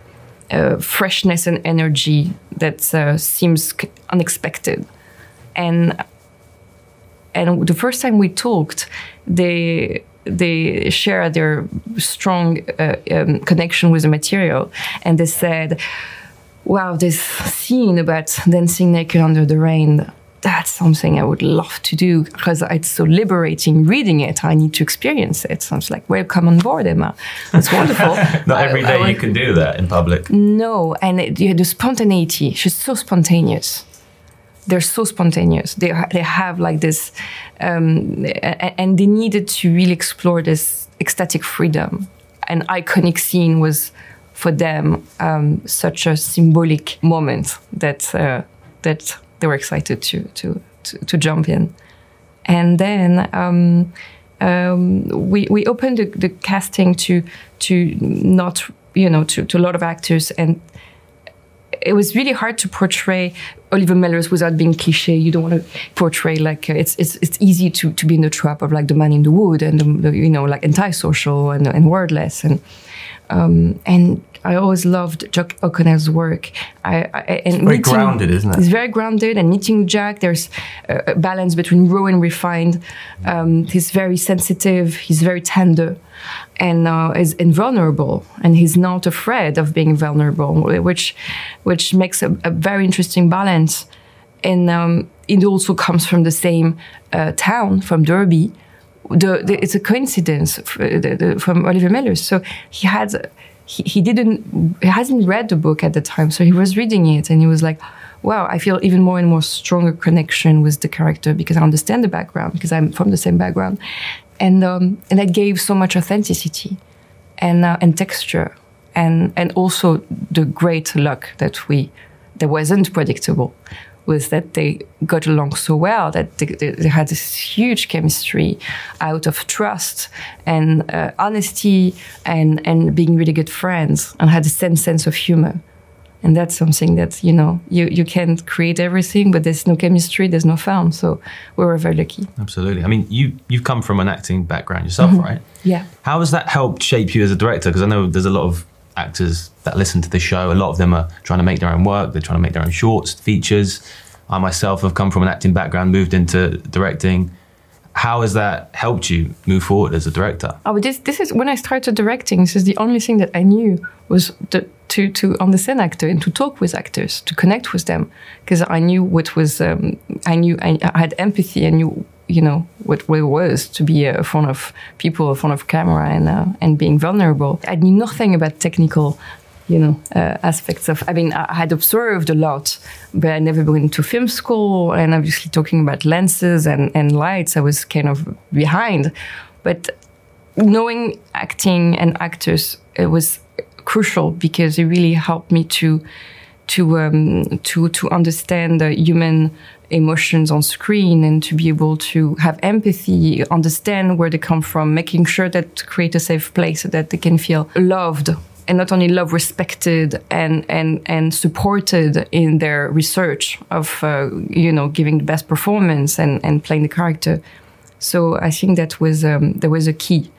uh, 0.48 0.76
freshness 0.78 1.48
and 1.48 1.60
energy 1.64 2.32
that 2.56 2.94
uh, 2.94 3.18
seems 3.18 3.74
unexpected, 4.10 4.86
and 5.56 5.96
and 7.36 7.66
the 7.68 7.74
first 7.74 8.02
time 8.02 8.18
we 8.18 8.28
talked, 8.28 8.88
they 9.26 10.02
they 10.24 10.90
shared 10.90 11.32
their 11.34 11.64
strong 11.98 12.58
uh, 12.78 12.96
um, 13.10 13.40
connection 13.40 13.90
with 13.92 14.02
the 14.02 14.08
material, 14.08 14.70
and 15.02 15.18
they 15.18 15.26
said, 15.26 15.78
"Wow, 16.64 16.96
this 16.96 17.20
scene 17.20 17.98
about 17.98 18.38
dancing 18.48 18.92
naked 18.92 19.20
under 19.20 19.46
the 19.46 19.58
rain." 19.58 20.06
that's 20.42 20.70
something 20.70 21.18
I 21.18 21.24
would 21.24 21.42
love 21.42 21.80
to 21.82 21.96
do 21.96 22.22
because 22.22 22.62
it's 22.70 22.88
so 22.88 23.04
liberating 23.04 23.84
reading 23.84 24.20
it. 24.20 24.44
I 24.44 24.54
need 24.54 24.72
to 24.74 24.82
experience 24.84 25.44
it. 25.50 25.62
So 25.62 25.74
I 25.74 25.78
was 25.78 25.90
like, 25.90 26.08
welcome 26.08 26.46
on 26.46 26.58
board, 26.58 26.86
Emma. 26.86 27.14
That's 27.52 27.72
wonderful. 27.72 28.14
Not 28.46 28.62
every 28.68 28.82
day 28.82 28.96
I- 29.00 29.06
I 29.06 29.08
you 29.08 29.16
can 29.16 29.32
do 29.32 29.54
that 29.54 29.78
in 29.80 29.88
public. 29.88 30.30
no, 30.30 30.94
and 31.02 31.20
it, 31.20 31.40
yeah, 31.40 31.54
the 31.54 31.64
spontaneity. 31.64 32.52
She's 32.52 32.76
so 32.76 32.94
spontaneous. 32.94 33.84
They're 34.66 34.80
so 34.80 35.04
spontaneous. 35.04 35.74
They 35.74 35.92
they 36.12 36.22
have 36.22 36.58
like 36.58 36.80
this, 36.80 37.12
um, 37.60 38.26
and 38.78 38.98
they 38.98 39.06
needed 39.06 39.48
to 39.48 39.72
really 39.72 39.92
explore 39.92 40.42
this 40.42 40.88
ecstatic 41.00 41.44
freedom. 41.44 42.08
An 42.48 42.64
iconic 42.68 43.18
scene 43.18 43.60
was 43.60 43.92
for 44.32 44.52
them 44.52 45.02
um, 45.20 45.66
such 45.66 46.06
a 46.06 46.16
symbolic 46.16 46.98
moment 47.02 47.58
that 47.72 48.14
uh, 48.14 48.42
that 48.82 49.16
they 49.40 49.46
were 49.46 49.54
excited 49.54 50.02
to 50.02 50.22
to 50.34 50.60
to, 50.82 50.98
to 51.06 51.18
jump 51.18 51.48
in. 51.48 51.74
And 52.44 52.78
then 52.78 53.28
um, 53.32 53.92
um, 54.40 55.30
we 55.30 55.46
we 55.50 55.64
opened 55.66 55.98
the, 55.98 56.06
the 56.06 56.28
casting 56.28 56.94
to 56.94 57.22
to 57.60 57.96
not 58.00 58.68
you 58.94 59.10
know 59.10 59.24
to, 59.24 59.44
to 59.44 59.58
a 59.58 59.60
lot 59.60 59.74
of 59.74 59.82
actors 59.82 60.30
and 60.32 60.60
it 61.80 61.94
was 61.94 62.14
really 62.14 62.32
hard 62.32 62.58
to 62.58 62.68
portray 62.68 63.32
Oliver 63.72 63.94
Mellors 63.94 64.30
without 64.30 64.56
being 64.56 64.74
cliche. 64.74 65.16
You 65.16 65.32
don't 65.32 65.42
want 65.42 65.62
to 65.62 65.68
portray 65.94 66.36
like 66.36 66.70
uh, 66.70 66.74
it's 66.74 66.96
it's 66.96 67.16
it's 67.16 67.36
easy 67.40 67.70
to 67.70 67.92
to 67.92 68.06
be 68.06 68.14
in 68.14 68.22
the 68.22 68.30
trap 68.30 68.62
of 68.62 68.72
like 68.72 68.88
the 68.88 68.94
man 68.94 69.12
in 69.12 69.22
the 69.22 69.30
wood 69.30 69.62
and 69.62 69.80
the, 69.80 70.10
the, 70.10 70.16
you 70.16 70.30
know 70.30 70.44
like 70.44 70.64
antisocial 70.64 71.50
and 71.50 71.66
and 71.66 71.90
wordless 71.90 72.44
and 72.44 72.60
um, 73.30 73.80
and 73.86 74.22
I 74.46 74.54
always 74.54 74.84
loved 74.84 75.30
Jack 75.32 75.56
O'Connell's 75.62 76.08
work. 76.08 76.52
I, 76.84 77.10
I 77.12 77.20
and 77.44 77.64
very 77.64 77.78
grounded, 77.78 78.30
isn't 78.30 78.48
it? 78.48 78.58
It's 78.58 78.68
very 78.68 78.86
grounded. 78.86 79.36
And 79.36 79.50
meeting 79.50 79.88
Jack, 79.88 80.20
there's 80.20 80.48
a, 80.88 81.02
a 81.08 81.14
balance 81.16 81.56
between 81.56 81.88
raw 81.88 82.06
and 82.06 82.20
refined. 82.20 82.80
Um, 83.24 83.64
he's 83.64 83.90
very 83.90 84.16
sensitive. 84.16 84.94
He's 84.94 85.20
very 85.22 85.40
tender, 85.40 85.96
and 86.58 86.88
uh, 86.88 87.12
is 87.16 87.34
invulnerable. 87.34 88.24
And 88.42 88.56
he's 88.56 88.76
not 88.76 89.06
afraid 89.06 89.58
of 89.58 89.74
being 89.74 89.96
vulnerable, 89.96 90.54
which 90.82 91.14
which 91.64 91.94
makes 91.94 92.22
a, 92.22 92.36
a 92.44 92.50
very 92.50 92.84
interesting 92.84 93.28
balance. 93.28 93.86
And 94.44 94.70
um, 94.70 95.10
it 95.28 95.44
also 95.44 95.74
comes 95.74 96.06
from 96.06 96.22
the 96.22 96.30
same 96.30 96.78
uh, 97.12 97.32
town, 97.36 97.80
from 97.80 98.04
Derby. 98.04 98.52
The, 99.10 99.42
the, 99.44 99.58
it's 99.62 99.74
a 99.74 99.80
coincidence 99.80 100.58
f- 100.58 100.78
the, 100.78 101.36
from 101.38 101.64
Oliver 101.64 101.88
Mellors. 101.88 102.18
So 102.18 102.42
he 102.70 102.86
had 102.86 103.30
he, 103.66 103.82
he 103.82 104.00
didn't 104.00 104.76
he 104.82 104.88
hasn't 104.88 105.26
read 105.26 105.48
the 105.48 105.56
book 105.56 105.82
at 105.82 105.92
the 105.92 106.00
time, 106.00 106.30
so 106.30 106.44
he 106.44 106.52
was 106.52 106.76
reading 106.76 107.06
it 107.06 107.30
and 107.30 107.40
he 107.40 107.46
was 107.46 107.62
like, 107.62 107.80
"Wow, 108.22 108.46
I 108.46 108.58
feel 108.58 108.78
even 108.82 109.02
more 109.02 109.18
and 109.18 109.28
more 109.28 109.42
stronger 109.42 109.92
connection 109.92 110.62
with 110.62 110.80
the 110.80 110.88
character 110.88 111.34
because 111.34 111.56
I 111.56 111.62
understand 111.62 112.04
the 112.04 112.08
background 112.08 112.52
because 112.52 112.72
I'm 112.72 112.92
from 112.92 113.10
the 113.10 113.16
same 113.16 113.38
background, 113.38 113.78
and 114.40 114.64
um, 114.64 114.98
and 115.10 115.18
that 115.18 115.32
gave 115.32 115.60
so 115.60 115.74
much 115.74 115.96
authenticity 115.96 116.76
and 117.38 117.64
uh, 117.64 117.76
and 117.80 117.96
texture 117.96 118.54
and 118.94 119.32
and 119.36 119.52
also 119.52 120.02
the 120.30 120.44
great 120.44 120.94
luck 120.96 121.28
that 121.38 121.68
we 121.68 121.90
that 122.38 122.48
wasn't 122.48 122.92
predictable 122.92 123.54
was 124.06 124.28
that 124.28 124.54
they 124.54 124.78
got 125.04 125.26
along 125.26 125.54
so 125.56 125.74
well 125.74 126.12
that 126.12 126.38
they, 126.38 126.46
they, 126.46 126.70
they 126.70 126.88
had 126.88 127.08
this 127.08 127.34
huge 127.34 127.88
chemistry 127.88 128.56
out 129.00 129.26
of 129.26 129.46
trust 129.48 130.08
and 130.46 130.88
uh, 130.92 131.10
honesty 131.18 131.94
and 132.24 132.64
and 132.66 132.94
being 132.94 133.16
really 133.16 133.32
good 133.32 133.50
friends 133.50 134.14
and 134.20 134.30
had 134.30 134.44
the 134.44 134.48
same 134.48 134.76
sense 134.76 135.06
of 135.06 135.14
humor 135.14 135.60
and 136.22 136.36
that's 136.36 136.56
something 136.56 136.96
that 136.96 137.22
you 137.22 137.32
know 137.32 137.60
you 137.68 137.86
you 137.86 138.04
can't 138.04 138.46
create 138.46 138.80
everything 138.80 139.30
but 139.30 139.44
there's 139.44 139.66
no 139.66 139.76
chemistry 139.76 140.28
there's 140.28 140.44
no 140.44 140.56
film 140.56 140.90
so 140.90 141.20
we 141.56 141.64
were 141.64 141.76
very 141.76 141.94
lucky 141.94 142.26
Absolutely. 142.38 142.84
I 142.84 142.86
mean, 142.86 143.06
you 143.10 143.32
you've 143.48 143.64
come 143.64 143.82
from 143.82 144.00
an 144.00 144.08
acting 144.08 144.44
background 144.44 144.84
yourself, 144.84 145.10
mm-hmm. 145.10 145.20
right? 145.20 145.42
yeah 145.64 145.86
How 146.02 146.20
has 146.20 146.30
that 146.30 146.48
helped 146.48 146.82
shape 146.82 147.14
you 147.14 147.22
as 147.22 147.30
a 147.30 147.36
director? 147.36 147.70
Because 147.70 147.82
I 147.82 147.86
know 147.86 148.06
there's 148.06 148.26
a 148.26 148.30
lot 148.30 148.44
of 148.44 148.64
actors 148.96 149.50
that 149.64 149.76
listen 149.76 150.00
to 150.02 150.08
the 150.08 150.18
show. 150.18 150.52
A 150.52 150.54
lot 150.54 150.70
of 150.70 150.78
them 150.78 150.94
are 150.94 151.08
trying 151.22 151.38
to 151.38 151.44
make 151.44 151.60
their 151.60 151.72
own 151.72 151.84
work. 151.84 152.12
They're 152.12 152.22
trying 152.22 152.38
to 152.38 152.42
make 152.42 152.52
their 152.52 152.62
own 152.62 152.70
shorts, 152.70 153.12
features. 153.14 153.82
I 154.28 154.38
myself 154.38 154.82
have 154.82 154.94
come 154.94 155.10
from 155.10 155.22
an 155.22 155.28
acting 155.28 155.52
background, 155.52 155.92
moved 155.92 156.14
into 156.14 156.58
directing. 156.58 157.30
How 157.96 158.20
has 158.20 158.34
that 158.34 158.68
helped 158.74 159.08
you 159.08 159.34
move 159.46 159.62
forward 159.62 159.94
as 159.94 160.06
a 160.06 160.10
director? 160.10 160.54
Oh, 160.66 160.78
this 160.78 160.98
this 160.98 161.18
is 161.18 161.32
when 161.32 161.48
I 161.48 161.56
started 161.56 161.94
directing. 161.94 162.40
This 162.40 162.54
is 162.54 162.64
the 162.64 162.76
only 162.76 163.00
thing 163.00 163.16
that 163.18 163.30
I 163.34 163.42
knew 163.42 163.78
was 164.08 164.32
the, 164.50 164.66
to 164.88 165.08
to 165.12 165.34
understand 165.40 165.80
actor 165.80 166.06
and 166.06 166.20
to 166.20 166.30
talk 166.30 166.60
with 166.60 166.74
actors, 166.74 167.22
to 167.22 167.34
connect 167.34 167.72
with 167.72 167.86
them, 167.86 168.10
because 168.44 168.62
I 168.68 168.80
knew 168.80 169.02
what 169.02 169.34
was. 169.34 169.60
Um, 169.60 169.96
I 170.26 170.36
knew 170.36 170.58
I, 170.60 170.78
I 170.94 170.98
had 170.98 171.14
empathy. 171.16 171.66
I 171.66 171.70
knew 171.70 172.04
you 172.28 172.42
know 172.42 172.66
what, 172.84 173.08
what 173.08 173.18
it 173.18 173.22
was 173.22 173.66
to 173.68 173.82
be 173.82 174.06
uh, 174.06 174.18
in 174.18 174.24
front 174.24 174.50
of 174.50 174.74
people, 174.98 175.30
in 175.30 175.36
front 175.36 175.54
of 175.54 175.66
camera, 175.66 176.10
and 176.10 176.28
uh, 176.28 176.44
and 176.60 176.76
being 176.76 176.98
vulnerable. 176.98 177.60
I 177.66 177.76
knew 177.76 177.96
nothing 177.96 178.34
about 178.34 178.60
technical. 178.60 179.18
You 179.68 179.78
know, 179.80 180.00
uh, 180.14 180.38
aspects 180.42 180.88
of. 180.88 181.02
I 181.08 181.12
mean, 181.12 181.32
I 181.32 181.52
had 181.52 181.72
observed 181.72 182.30
a 182.30 182.34
lot, 182.34 182.78
but 183.12 183.30
I 183.30 183.40
never 183.40 183.64
went 183.64 183.92
to 183.94 184.02
film 184.02 184.28
school. 184.28 184.92
And 184.92 185.12
obviously, 185.12 185.50
talking 185.50 185.80
about 185.80 186.04
lenses 186.04 186.66
and, 186.66 186.90
and 186.94 187.10
lights, 187.10 187.56
I 187.56 187.60
was 187.60 187.84
kind 187.84 188.08
of 188.08 188.36
behind. 188.52 189.10
But 189.64 189.90
knowing 190.56 191.18
acting 191.34 191.98
and 191.98 192.16
actors 192.20 192.78
it 192.94 193.06
was 193.06 193.40
crucial 193.84 194.30
because 194.30 194.78
it 194.78 194.84
really 194.84 195.14
helped 195.14 195.52
me 195.52 195.64
to 195.64 196.02
to 196.66 196.98
um, 196.98 197.58
to 197.62 197.88
to 197.90 198.10
understand 198.10 198.80
the 198.80 198.92
human 198.92 199.50
emotions 199.90 200.50
on 200.50 200.62
screen 200.62 201.22
and 201.22 201.42
to 201.44 201.54
be 201.54 201.68
able 201.68 201.96
to 201.96 202.34
have 202.36 202.58
empathy, 202.62 203.48
understand 203.50 204.18
where 204.18 204.28
they 204.28 204.38
come 204.38 204.60
from, 204.60 204.94
making 204.94 205.24
sure 205.24 205.48
that 205.48 205.76
to 205.76 205.86
create 205.86 206.12
a 206.16 206.20
safe 206.20 206.52
place 206.54 206.82
so 206.82 206.88
that 206.88 207.10
they 207.10 207.16
can 207.16 207.38
feel 207.38 207.70
loved 207.76 208.30
and 208.68 208.78
not 208.78 208.92
only 208.92 209.08
loved, 209.08 209.32
respected 209.32 210.22
and 210.30 210.64
and 210.68 211.00
and 211.06 211.34
supported 211.34 212.28
in 212.32 212.58
their 212.58 212.90
research 212.90 213.58
of 213.70 214.02
uh, 214.02 214.30
you 214.50 214.72
know 214.72 214.88
giving 214.88 215.18
the 215.18 215.24
best 215.24 215.48
performance 215.48 216.18
and 216.18 216.44
and 216.44 216.62
playing 216.64 216.82
the 216.82 216.88
character. 216.88 217.40
So 217.98 218.38
I 218.38 218.50
think 218.50 218.76
that 218.76 219.00
was 219.00 219.24
um, 219.24 219.54
there 219.54 219.70
was 219.70 219.86
a 219.86 219.92
key. 219.92 220.30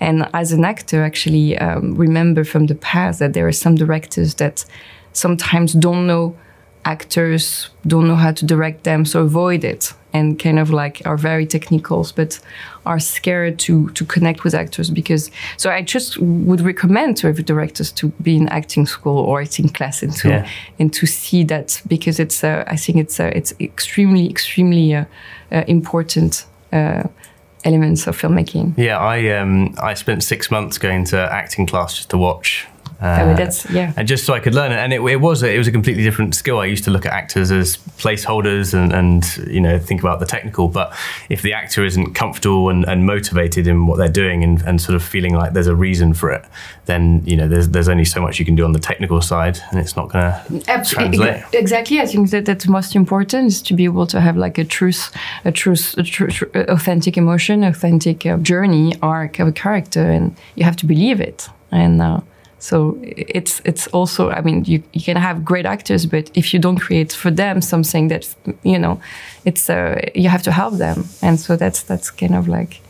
And 0.00 0.28
as 0.34 0.52
an 0.52 0.64
actor, 0.64 1.04
actually, 1.04 1.56
um, 1.58 1.94
remember 1.94 2.44
from 2.44 2.66
the 2.66 2.74
past 2.74 3.20
that 3.20 3.32
there 3.32 3.46
are 3.46 3.52
some 3.52 3.76
directors 3.76 4.34
that 4.34 4.64
sometimes 5.12 5.72
don't 5.72 6.06
know 6.06 6.36
actors, 6.84 7.70
don't 7.86 8.06
know 8.06 8.16
how 8.16 8.32
to 8.32 8.44
direct 8.46 8.84
them, 8.84 9.04
so 9.04 9.22
avoid 9.22 9.64
it 9.64 9.94
and 10.12 10.38
kind 10.38 10.58
of 10.60 10.70
like 10.70 11.02
are 11.06 11.16
very 11.16 11.44
technicals, 11.46 12.12
but 12.12 12.38
are 12.86 13.00
scared 13.00 13.58
to 13.58 13.88
to 13.90 14.04
connect 14.04 14.44
with 14.44 14.54
actors 14.54 14.90
because. 14.90 15.30
So 15.56 15.70
I 15.70 15.82
just 15.82 16.18
would 16.18 16.60
recommend 16.60 17.16
to 17.18 17.28
every 17.28 17.42
directors 17.44 17.92
to 17.92 18.08
be 18.22 18.36
in 18.36 18.48
acting 18.48 18.86
school 18.86 19.18
or 19.18 19.40
acting 19.42 19.68
class 19.70 20.02
and 20.02 20.12
to 20.16 20.28
Yeah. 20.28 20.48
and 20.78 20.92
to 20.92 21.06
see 21.06 21.44
that 21.44 21.82
because 21.88 22.22
it's 22.22 22.44
uh, 22.44 22.64
I 22.74 22.76
think 22.76 22.98
it's 22.98 23.18
uh, 23.20 23.30
it's 23.34 23.54
extremely 23.60 24.28
extremely 24.30 24.94
uh, 24.94 25.04
uh, 25.52 25.64
important. 25.66 26.46
Uh, 26.72 27.02
elements 27.66 28.06
of 28.06 28.20
filmmaking. 28.20 28.74
Yeah, 28.76 28.98
I 28.98 29.40
um, 29.40 29.74
I 29.78 29.94
spent 29.94 30.22
six 30.22 30.50
months 30.50 30.78
going 30.78 31.06
to 31.06 31.16
acting 31.16 31.66
class 31.66 31.94
just 31.96 32.10
to 32.10 32.18
watch. 32.18 32.66
Uh, 33.02 33.06
I 33.06 33.26
mean, 33.26 33.36
that's 33.36 33.68
yeah. 33.70 33.92
and 33.96 34.06
just 34.06 34.24
so 34.24 34.34
I 34.34 34.40
could 34.40 34.54
learn 34.54 34.72
it, 34.72 34.78
and 34.78 34.92
it, 34.92 35.00
it 35.02 35.16
was 35.16 35.42
a, 35.42 35.52
it 35.52 35.58
was 35.58 35.66
a 35.66 35.72
completely 35.72 36.02
different 36.02 36.34
skill. 36.34 36.58
I 36.58 36.66
used 36.66 36.84
to 36.84 36.90
look 36.90 37.04
at 37.04 37.12
actors 37.12 37.50
as 37.50 37.76
placeholders 37.98 38.72
and, 38.74 38.92
and 38.92 39.36
you 39.52 39.60
know 39.60 39.78
think 39.78 40.00
about 40.00 40.20
the 40.20 40.26
technical, 40.26 40.68
but 40.68 40.94
if 41.28 41.42
the 41.42 41.52
actor 41.52 41.84
isn't 41.84 42.14
comfortable 42.14 42.68
and, 42.68 42.84
and 42.84 43.04
motivated 43.06 43.66
in 43.66 43.86
what 43.86 43.98
they're 43.98 44.08
doing 44.08 44.44
and, 44.44 44.62
and 44.62 44.80
sort 44.80 44.96
of 44.96 45.02
feeling 45.02 45.34
like 45.34 45.52
there's 45.52 45.66
a 45.66 45.74
reason 45.74 46.14
for 46.14 46.30
it, 46.30 46.44
then 46.86 47.22
you 47.24 47.36
know 47.36 47.48
there's 47.48 47.68
there's 47.68 47.88
only 47.88 48.04
so 48.04 48.20
much 48.20 48.38
you 48.38 48.44
can 48.44 48.54
do 48.54 48.64
on 48.64 48.72
the 48.72 48.78
technical 48.78 49.20
side, 49.20 49.58
and 49.70 49.80
it's 49.80 49.96
not 49.96 50.10
going 50.10 50.24
to 50.24 50.70
Absolutely, 50.70 51.18
translate. 51.18 51.44
exactly. 51.52 52.00
I 52.00 52.06
think 52.06 52.30
that 52.30 52.44
that's 52.44 52.66
most 52.68 52.94
important 52.94 53.46
is 53.48 53.62
to 53.62 53.74
be 53.74 53.84
able 53.84 54.06
to 54.06 54.20
have 54.20 54.36
like 54.36 54.58
a 54.58 54.64
truth, 54.64 55.10
a 55.44 55.52
truth, 55.52 55.94
a 55.98 56.70
authentic 56.72 57.16
emotion, 57.16 57.64
authentic 57.64 58.24
uh, 58.26 58.36
journey 58.38 58.94
arc 59.02 59.38
of 59.38 59.48
a 59.48 59.52
character, 59.52 60.10
and 60.10 60.36
you 60.54 60.64
have 60.64 60.76
to 60.76 60.86
believe 60.86 61.20
it. 61.20 61.48
And 61.70 62.00
uh, 62.00 62.20
so 62.64 62.96
it's 63.02 63.60
it's 63.66 63.86
also. 63.88 64.30
I 64.30 64.40
mean, 64.40 64.64
you 64.64 64.82
you 64.94 65.02
can 65.02 65.18
have 65.18 65.44
great 65.44 65.66
actors, 65.66 66.06
but 66.06 66.30
if 66.34 66.54
you 66.54 66.58
don't 66.58 66.80
create 66.80 67.12
for 67.12 67.30
them 67.30 67.60
something 67.60 68.08
that 68.08 68.34
you 68.62 68.78
know, 68.78 68.98
it's 69.44 69.68
uh, 69.68 70.00
you 70.14 70.30
have 70.30 70.42
to 70.44 70.50
help 70.50 70.78
them, 70.78 71.04
and 71.20 71.38
so 71.38 71.56
that's 71.56 71.82
that's 71.82 72.10
kind 72.10 72.34
of 72.34 72.48
like 72.48 72.80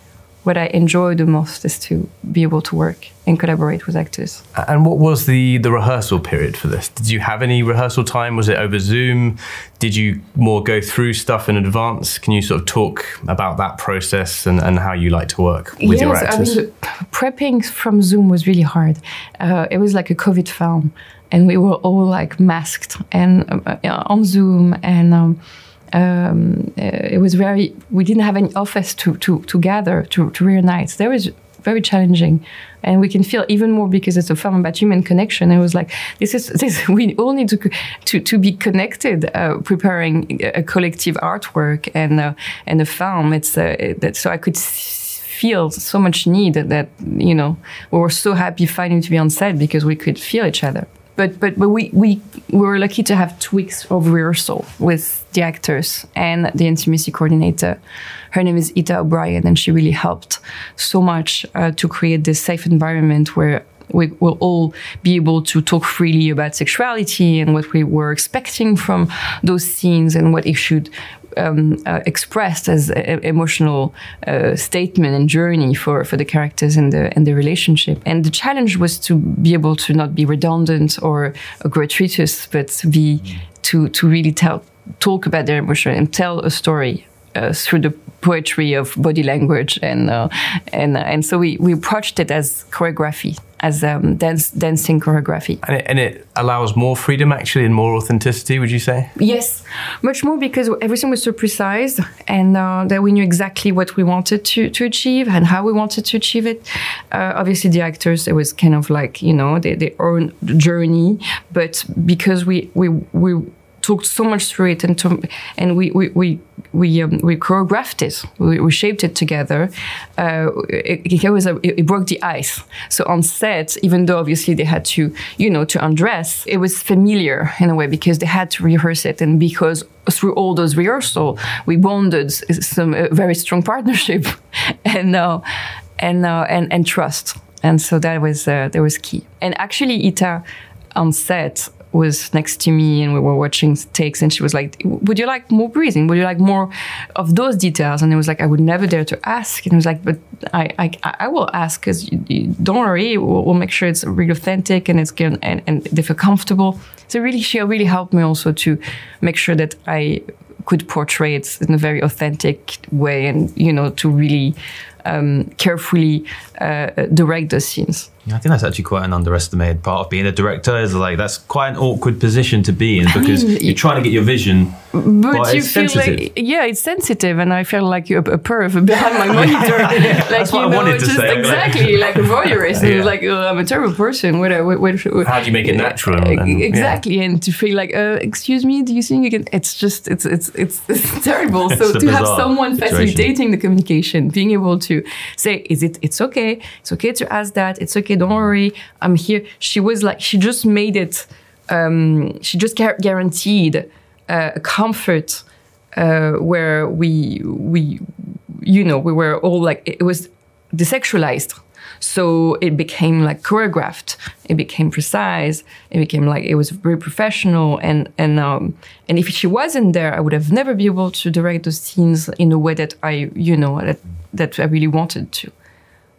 what 0.44 0.56
I 0.56 0.66
enjoy 0.66 1.14
the 1.14 1.26
most 1.26 1.64
is 1.64 1.78
to 1.80 2.08
be 2.30 2.42
able 2.42 2.60
to 2.62 2.76
work 2.76 3.08
and 3.26 3.40
collaborate 3.40 3.86
with 3.86 3.96
actors. 3.96 4.42
And 4.68 4.84
what 4.84 4.98
was 4.98 5.24
the 5.26 5.58
the 5.58 5.72
rehearsal 5.72 6.20
period 6.20 6.56
for 6.56 6.68
this? 6.68 6.88
Did 6.88 7.08
you 7.08 7.20
have 7.20 7.42
any 7.42 7.62
rehearsal 7.62 8.04
time? 8.04 8.36
Was 8.36 8.48
it 8.48 8.58
over 8.58 8.78
Zoom? 8.78 9.38
Did 9.78 9.96
you 9.96 10.20
more 10.36 10.62
go 10.62 10.80
through 10.80 11.14
stuff 11.14 11.48
in 11.48 11.56
advance? 11.56 12.18
Can 12.18 12.34
you 12.34 12.42
sort 12.42 12.60
of 12.60 12.66
talk 12.66 13.06
about 13.26 13.56
that 13.56 13.78
process 13.78 14.46
and, 14.46 14.60
and 14.60 14.78
how 14.78 14.92
you 14.92 15.10
like 15.10 15.28
to 15.28 15.42
work 15.42 15.76
with 15.80 16.00
your 16.00 16.14
actors? 16.14 16.58
I 16.58 16.62
mean, 16.62 16.72
prepping 17.10 17.64
from 17.64 18.02
Zoom 18.02 18.28
was 18.28 18.46
really 18.46 18.62
hard. 18.62 18.98
Uh, 19.40 19.66
it 19.70 19.78
was 19.78 19.94
like 19.94 20.10
a 20.10 20.14
COVID 20.14 20.48
film, 20.48 20.92
and 21.32 21.46
we 21.46 21.56
were 21.56 21.76
all 21.76 22.04
like 22.04 22.38
masked 22.38 22.98
and 23.12 23.62
uh, 23.66 24.02
on 24.06 24.24
Zoom, 24.24 24.76
and 24.82 25.14
um, 25.14 25.40
um, 25.94 26.72
uh, 26.76 27.14
it 27.14 27.20
was 27.20 27.34
very. 27.34 27.74
We 27.90 28.04
didn't 28.04 28.24
have 28.24 28.36
any 28.36 28.52
office 28.54 28.94
to 28.94 29.16
to 29.18 29.42
to 29.42 29.58
gather 29.58 30.02
to 30.10 30.30
to 30.30 30.44
reunite. 30.44 30.90
There 30.98 31.10
was 31.10 31.30
very 31.62 31.80
challenging 31.80 32.44
and 32.82 33.00
we 33.00 33.08
can 33.08 33.22
feel 33.22 33.44
even 33.48 33.70
more 33.70 33.88
because 33.88 34.18
it's 34.18 34.28
a 34.28 34.36
film 34.36 34.60
about 34.60 34.76
human 34.76 35.02
connection 35.02 35.50
it 35.50 35.58
was 35.58 35.74
like 35.74 35.90
this 36.18 36.34
is 36.34 36.48
this 36.60 36.86
we 36.88 37.14
all 37.16 37.32
need 37.32 37.48
to 37.48 37.58
to, 38.04 38.20
to 38.20 38.38
be 38.38 38.52
connected 38.52 39.30
uh, 39.34 39.56
preparing 39.62 40.40
a 40.54 40.62
collective 40.62 41.16
artwork 41.22 41.88
and 41.94 42.20
uh, 42.20 42.34
and 42.66 42.82
a 42.82 42.84
film 42.84 43.32
it's 43.32 43.56
uh, 43.56 43.94
that 43.96 44.14
so 44.14 44.30
i 44.30 44.36
could 44.36 44.58
feel 44.58 45.70
so 45.70 45.98
much 45.98 46.26
need 46.26 46.52
that, 46.52 46.68
that 46.68 46.88
you 47.16 47.34
know 47.34 47.56
we 47.90 47.98
were 47.98 48.10
so 48.10 48.34
happy 48.34 48.66
finally 48.66 49.00
to 49.00 49.10
be 49.10 49.16
on 49.16 49.30
set 49.30 49.58
because 49.58 49.86
we 49.86 49.96
could 49.96 50.18
feel 50.20 50.44
each 50.44 50.62
other 50.62 50.86
but 51.16 51.38
but 51.40 51.58
but 51.58 51.68
we 51.68 51.90
we, 51.92 52.20
we 52.50 52.58
were 52.58 52.78
lucky 52.78 53.02
to 53.04 53.14
have 53.14 53.38
two 53.38 53.56
weeks 53.56 53.84
of 53.90 54.08
rehearsal 54.08 54.64
with 54.78 55.24
the 55.32 55.42
actors 55.42 56.06
and 56.14 56.50
the 56.54 56.66
intimacy 56.66 57.12
coordinator. 57.12 57.80
Her 58.30 58.42
name 58.42 58.56
is 58.56 58.72
Ita 58.76 58.98
O'Brien, 58.98 59.46
and 59.46 59.58
she 59.58 59.70
really 59.70 59.92
helped 59.92 60.40
so 60.76 61.00
much 61.00 61.46
uh, 61.54 61.70
to 61.72 61.88
create 61.88 62.24
this 62.24 62.40
safe 62.40 62.66
environment 62.66 63.36
where 63.36 63.64
we 63.92 64.08
will 64.20 64.36
all 64.40 64.74
be 65.02 65.16
able 65.16 65.42
to 65.42 65.60
talk 65.60 65.84
freely 65.84 66.30
about 66.30 66.54
sexuality 66.54 67.40
and 67.40 67.54
what 67.54 67.72
we 67.72 67.84
were 67.84 68.12
expecting 68.12 68.76
from 68.76 69.10
those 69.42 69.64
scenes 69.64 70.16
and 70.16 70.32
what 70.32 70.46
it 70.46 70.54
should 70.54 70.90
um, 71.36 71.82
uh, 71.86 72.00
expressed 72.06 72.68
as 72.68 72.90
a, 72.90 73.26
emotional 73.26 73.94
uh, 74.26 74.54
statement 74.56 75.14
and 75.14 75.28
journey 75.28 75.74
for, 75.74 76.04
for 76.04 76.16
the 76.16 76.24
characters 76.24 76.76
and 76.76 76.92
the 76.92 77.12
and 77.16 77.26
the 77.26 77.34
relationship. 77.34 78.00
And 78.06 78.24
the 78.24 78.30
challenge 78.30 78.76
was 78.76 78.98
to 79.00 79.16
be 79.16 79.52
able 79.52 79.76
to 79.76 79.92
not 79.92 80.14
be 80.14 80.24
redundant 80.24 80.98
or 81.02 81.34
gratuitous, 81.68 82.46
but 82.46 82.82
be 82.90 83.20
to 83.62 83.88
to 83.88 84.08
really 84.08 84.32
tell 84.32 84.62
talk 85.00 85.26
about 85.26 85.46
their 85.46 85.58
emotion 85.58 85.92
and 85.92 86.12
tell 86.12 86.40
a 86.40 86.50
story 86.50 87.06
through 87.52 87.80
the 87.80 87.90
poetry 88.20 88.72
of 88.72 88.94
body 88.96 89.22
language 89.22 89.78
and 89.82 90.10
uh, 90.10 90.28
and 90.72 90.96
uh, 90.96 91.00
and 91.00 91.24
so 91.24 91.38
we, 91.38 91.56
we 91.58 91.72
approached 91.72 92.18
it 92.18 92.30
as 92.30 92.64
choreography 92.70 93.38
as 93.60 93.82
um, 93.82 94.16
dance 94.16 94.50
dancing 94.50 95.00
choreography. 95.00 95.58
And 95.66 95.76
it, 95.76 95.86
and 95.88 95.98
it 95.98 96.26
allows 96.36 96.76
more 96.76 96.96
freedom 96.96 97.32
actually 97.32 97.64
and 97.64 97.74
more 97.74 97.94
authenticity 97.96 98.58
would 98.58 98.70
you 98.70 98.78
say? 98.78 99.10
Yes 99.18 99.64
much 100.02 100.22
more 100.24 100.38
because 100.38 100.68
everything 100.80 101.10
was 101.10 101.22
so 101.22 101.32
precise 101.32 102.00
and 102.28 102.56
uh, 102.56 102.84
that 102.88 103.02
we 103.02 103.10
knew 103.12 103.22
exactly 103.22 103.72
what 103.72 103.96
we 103.96 104.02
wanted 104.02 104.44
to, 104.44 104.70
to 104.70 104.84
achieve 104.84 105.28
and 105.28 105.46
how 105.46 105.64
we 105.64 105.72
wanted 105.72 106.04
to 106.04 106.16
achieve 106.16 106.46
it. 106.46 106.66
Uh, 107.12 107.32
obviously 107.36 107.70
the 107.70 107.80
actors 107.80 108.28
it 108.28 108.34
was 108.34 108.52
kind 108.52 108.74
of 108.74 108.90
like 108.90 109.22
you 109.22 109.32
know 109.32 109.58
their, 109.58 109.76
their 109.76 109.94
own 109.98 110.32
journey 110.56 111.18
but 111.52 111.84
because 112.04 112.44
we 112.44 112.70
we 112.74 112.88
we 112.88 113.34
talked 113.84 114.06
so 114.06 114.24
much 114.24 114.46
through 114.46 114.70
it 114.70 114.84
and 114.84 114.98
to, 114.98 115.22
and 115.58 115.76
we 115.76 115.90
we 115.90 116.08
we 116.10 116.40
we, 116.72 117.02
um, 117.02 117.18
we 117.22 117.36
choreographed 117.36 118.02
it. 118.02 118.24
We, 118.38 118.58
we, 118.58 118.72
shaped 118.72 119.04
it 119.04 119.14
together. 119.14 119.70
Uh, 120.18 120.48
it, 120.68 121.24
it, 121.24 121.30
was 121.30 121.46
a, 121.46 121.60
it, 121.62 121.86
broke 121.86 122.08
the 122.08 122.20
ice. 122.22 122.62
So 122.88 123.04
on 123.04 123.22
set 123.22 123.76
even 123.82 124.06
though 124.06 124.18
obviously 124.18 124.54
they 124.54 124.64
had 124.64 124.84
to 124.86 125.14
you 125.38 125.50
know 125.50 125.64
to 125.64 125.84
undress 125.84 126.44
it 126.46 126.56
was 126.56 126.82
familiar 126.82 127.52
in 127.60 127.70
a 127.70 127.74
way 127.74 127.86
because 127.86 128.18
they 128.18 128.26
had 128.26 128.50
to 128.52 128.64
rehearse 128.64 129.04
it. 129.04 129.20
And 129.20 129.38
because 129.38 129.84
through 130.10 130.34
all 130.34 130.54
those 130.54 130.76
rehearsal 130.76 131.38
we 131.66 131.76
bonded 131.76 132.32
some 132.32 132.94
uh, 132.94 133.08
very 133.12 133.34
strong 133.34 133.62
partnership 133.62 134.26
and 134.84 135.14
uh, 135.14 135.40
and 135.98 136.26
uh, 136.26 136.46
and 136.48 136.72
and 136.72 136.86
trust. 136.86 137.36
And 137.62 137.80
so 137.80 137.98
that 138.00 138.20
was 138.20 138.48
uh, 138.48 138.68
that 138.72 138.82
was 138.82 138.98
key. 138.98 139.24
And 139.40 139.58
actually 139.58 140.06
Ita 140.08 140.42
on 140.96 141.12
set 141.12 141.68
was 141.94 142.34
next 142.34 142.60
to 142.62 142.70
me 142.70 143.02
and 143.02 143.14
we 143.14 143.20
were 143.20 143.36
watching 143.36 143.76
takes 143.92 144.20
and 144.20 144.32
she 144.32 144.42
was 144.42 144.52
like 144.52 144.82
would 144.84 145.18
you 145.18 145.26
like 145.26 145.50
more 145.50 145.68
breathing? 145.68 146.06
Would 146.08 146.18
you 146.18 146.24
like 146.24 146.38
more 146.38 146.68
of 147.16 147.36
those 147.36 147.56
details? 147.56 148.02
And 148.02 148.12
it 148.12 148.16
was 148.16 148.28
like 148.28 148.40
i 148.40 148.46
would 148.46 148.60
never 148.60 148.86
dare 148.86 149.04
to 149.04 149.28
ask. 149.28 149.64
And 149.64 149.72
it 149.72 149.76
was 149.76 149.86
like 149.86 150.02
but 150.04 150.18
i 150.52 150.68
i, 150.78 151.14
I 151.20 151.28
will 151.28 151.48
ask 151.54 151.80
because 151.80 152.06
don't 152.66 152.78
worry. 152.78 153.16
We'll, 153.16 153.44
we'll, 153.44 153.54
make 153.54 153.70
sure 153.70 153.88
it's 153.88 154.04
really 154.04 154.32
authentic 154.32 154.88
and 154.88 154.98
it's 154.98 155.12
good 155.12 155.38
and, 155.42 155.62
and 155.66 155.84
they 155.84 156.02
feel 156.02 156.16
comfortable. 156.16 156.78
So 157.08 157.20
really 157.20 157.40
she 157.40 157.60
really 157.60 157.84
helped 157.84 158.12
me 158.12 158.22
also 158.22 158.52
to 158.52 158.78
make 159.20 159.36
sure 159.36 159.54
that 159.54 159.74
i 159.86 160.22
could 160.66 160.88
portray 160.88 161.34
it 161.34 161.58
in 161.60 161.74
a 161.74 161.78
very 161.78 162.00
authentic 162.00 162.78
way 162.90 163.26
and 163.26 163.52
you 163.56 163.72
know 163.72 163.90
to 163.90 164.08
really 164.08 164.54
um, 165.04 165.44
carefully 165.58 166.24
uh, 166.60 166.90
direct 167.14 167.50
the 167.50 167.60
scenes 167.60 168.10
yeah, 168.26 168.36
I 168.36 168.38
think 168.38 168.52
that's 168.52 168.62
actually 168.62 168.84
quite 168.84 169.04
an 169.04 169.12
underestimated 169.12 169.82
part 169.82 170.06
of 170.06 170.10
being 170.10 170.24
a 170.24 170.32
director. 170.32 170.78
Is 170.78 170.94
like 170.94 171.18
that's 171.18 171.36
quite 171.36 171.68
an 171.68 171.76
awkward 171.76 172.20
position 172.20 172.62
to 172.62 172.72
be 172.72 172.98
in 172.98 173.04
because 173.12 173.44
I 173.44 173.48
mean, 173.48 173.58
you're 173.60 173.74
trying 173.74 173.96
to 173.96 174.02
get 174.02 174.14
your 174.14 174.22
vision, 174.22 174.72
but, 174.92 175.32
but 175.32 175.54
you 175.54 175.60
feel 175.60 175.90
sensitive. 175.90 176.20
like 176.20 176.32
yeah, 176.36 176.64
it's 176.64 176.80
sensitive, 176.80 177.38
and 177.38 177.52
I 177.52 177.64
feel 177.64 177.84
like 177.84 178.08
you're 178.08 178.20
a 178.20 178.38
perv 178.38 178.86
behind 178.86 179.18
my 179.18 179.26
monitor. 179.34 179.76
yeah, 179.78 180.20
like 180.20 180.28
that's 180.30 180.52
you 180.52 180.58
what 180.58 180.70
know, 180.70 180.72
I 180.72 180.76
wanted 180.76 181.00
to 181.00 181.04
just 181.06 181.16
say. 181.18 181.38
exactly 181.38 181.96
like 182.06 182.16
a 182.16 182.20
voyeurist. 182.20 182.82
yeah. 182.88 183.04
Like 183.04 183.22
oh, 183.24 183.46
I'm 183.46 183.58
a 183.58 183.64
terrible 183.64 183.94
person. 183.94 184.38
What, 184.38 184.52
what, 184.64 184.80
what, 184.80 185.26
How 185.26 185.40
do 185.40 185.46
you 185.46 185.52
make 185.52 185.68
it 185.68 185.76
natural? 185.76 186.26
And, 186.26 186.62
exactly, 186.62 187.20
and 187.20 187.42
to 187.42 187.52
feel 187.52 187.76
like, 187.76 187.94
uh, 187.94 188.18
excuse 188.22 188.64
me, 188.64 188.82
do 188.82 188.94
you 188.94 189.02
think 189.02 189.24
you 189.24 189.30
can? 189.30 189.44
It's 189.52 189.74
just 189.76 190.08
it's 190.08 190.24
it's 190.24 190.48
it's, 190.54 190.80
it's 190.88 191.24
terrible. 191.30 191.68
So 191.68 191.90
it's 191.90 192.02
to 192.02 192.10
have 192.10 192.26
someone 192.26 192.76
situation. 192.76 193.06
facilitating 193.06 193.50
the 193.50 193.58
communication, 193.58 194.30
being 194.30 194.52
able 194.52 194.78
to 194.78 194.93
say, 195.36 195.66
is 195.70 195.82
it? 195.82 195.98
It's 196.02 196.20
okay. 196.20 196.60
It's 196.80 196.92
okay 196.92 197.12
to 197.12 197.32
ask 197.32 197.54
that. 197.54 197.80
It's 197.80 197.96
okay 197.96 198.16
don't 198.16 198.34
worry, 198.34 198.72
I'm 199.00 199.16
here. 199.16 199.44
She 199.58 199.80
was 199.80 200.02
like, 200.02 200.20
she 200.20 200.38
just 200.38 200.64
made 200.64 200.96
it, 200.96 201.26
um, 201.68 202.40
she 202.42 202.58
just 202.58 202.76
guaranteed 202.76 203.90
uh, 204.28 204.50
a 204.54 204.60
comfort 204.60 205.42
uh, 205.96 206.32
where 206.32 206.88
we, 206.88 207.40
we, 207.44 208.00
you 208.60 208.84
know, 208.84 208.98
we 208.98 209.12
were 209.12 209.38
all 209.40 209.60
like, 209.60 209.82
it 209.86 210.02
was 210.02 210.28
desexualized. 210.74 211.58
So 212.00 212.56
it 212.60 212.76
became 212.76 213.22
like 213.22 213.42
choreographed. 213.42 214.16
It 214.48 214.54
became 214.56 214.90
precise. 214.90 215.64
It 215.90 215.98
became 215.98 216.26
like 216.26 216.44
it 216.44 216.54
was 216.54 216.70
very 216.70 216.96
professional. 216.96 217.78
And 217.78 218.12
and 218.18 218.38
um, 218.38 218.76
and 219.08 219.18
if 219.18 219.28
she 219.28 219.46
wasn't 219.46 219.92
there, 219.92 220.14
I 220.14 220.20
would 220.20 220.32
have 220.32 220.52
never 220.52 220.74
been 220.74 220.86
able 220.86 221.10
to 221.10 221.30
direct 221.30 221.64
those 221.64 221.80
scenes 221.80 222.28
in 222.38 222.52
a 222.52 222.58
way 222.58 222.74
that 222.74 222.94
I, 223.02 223.30
you 223.34 223.56
know, 223.56 223.80
that 223.80 223.98
that 224.32 224.58
I 224.58 224.64
really 224.64 224.88
wanted 224.88 225.32
to 225.32 225.52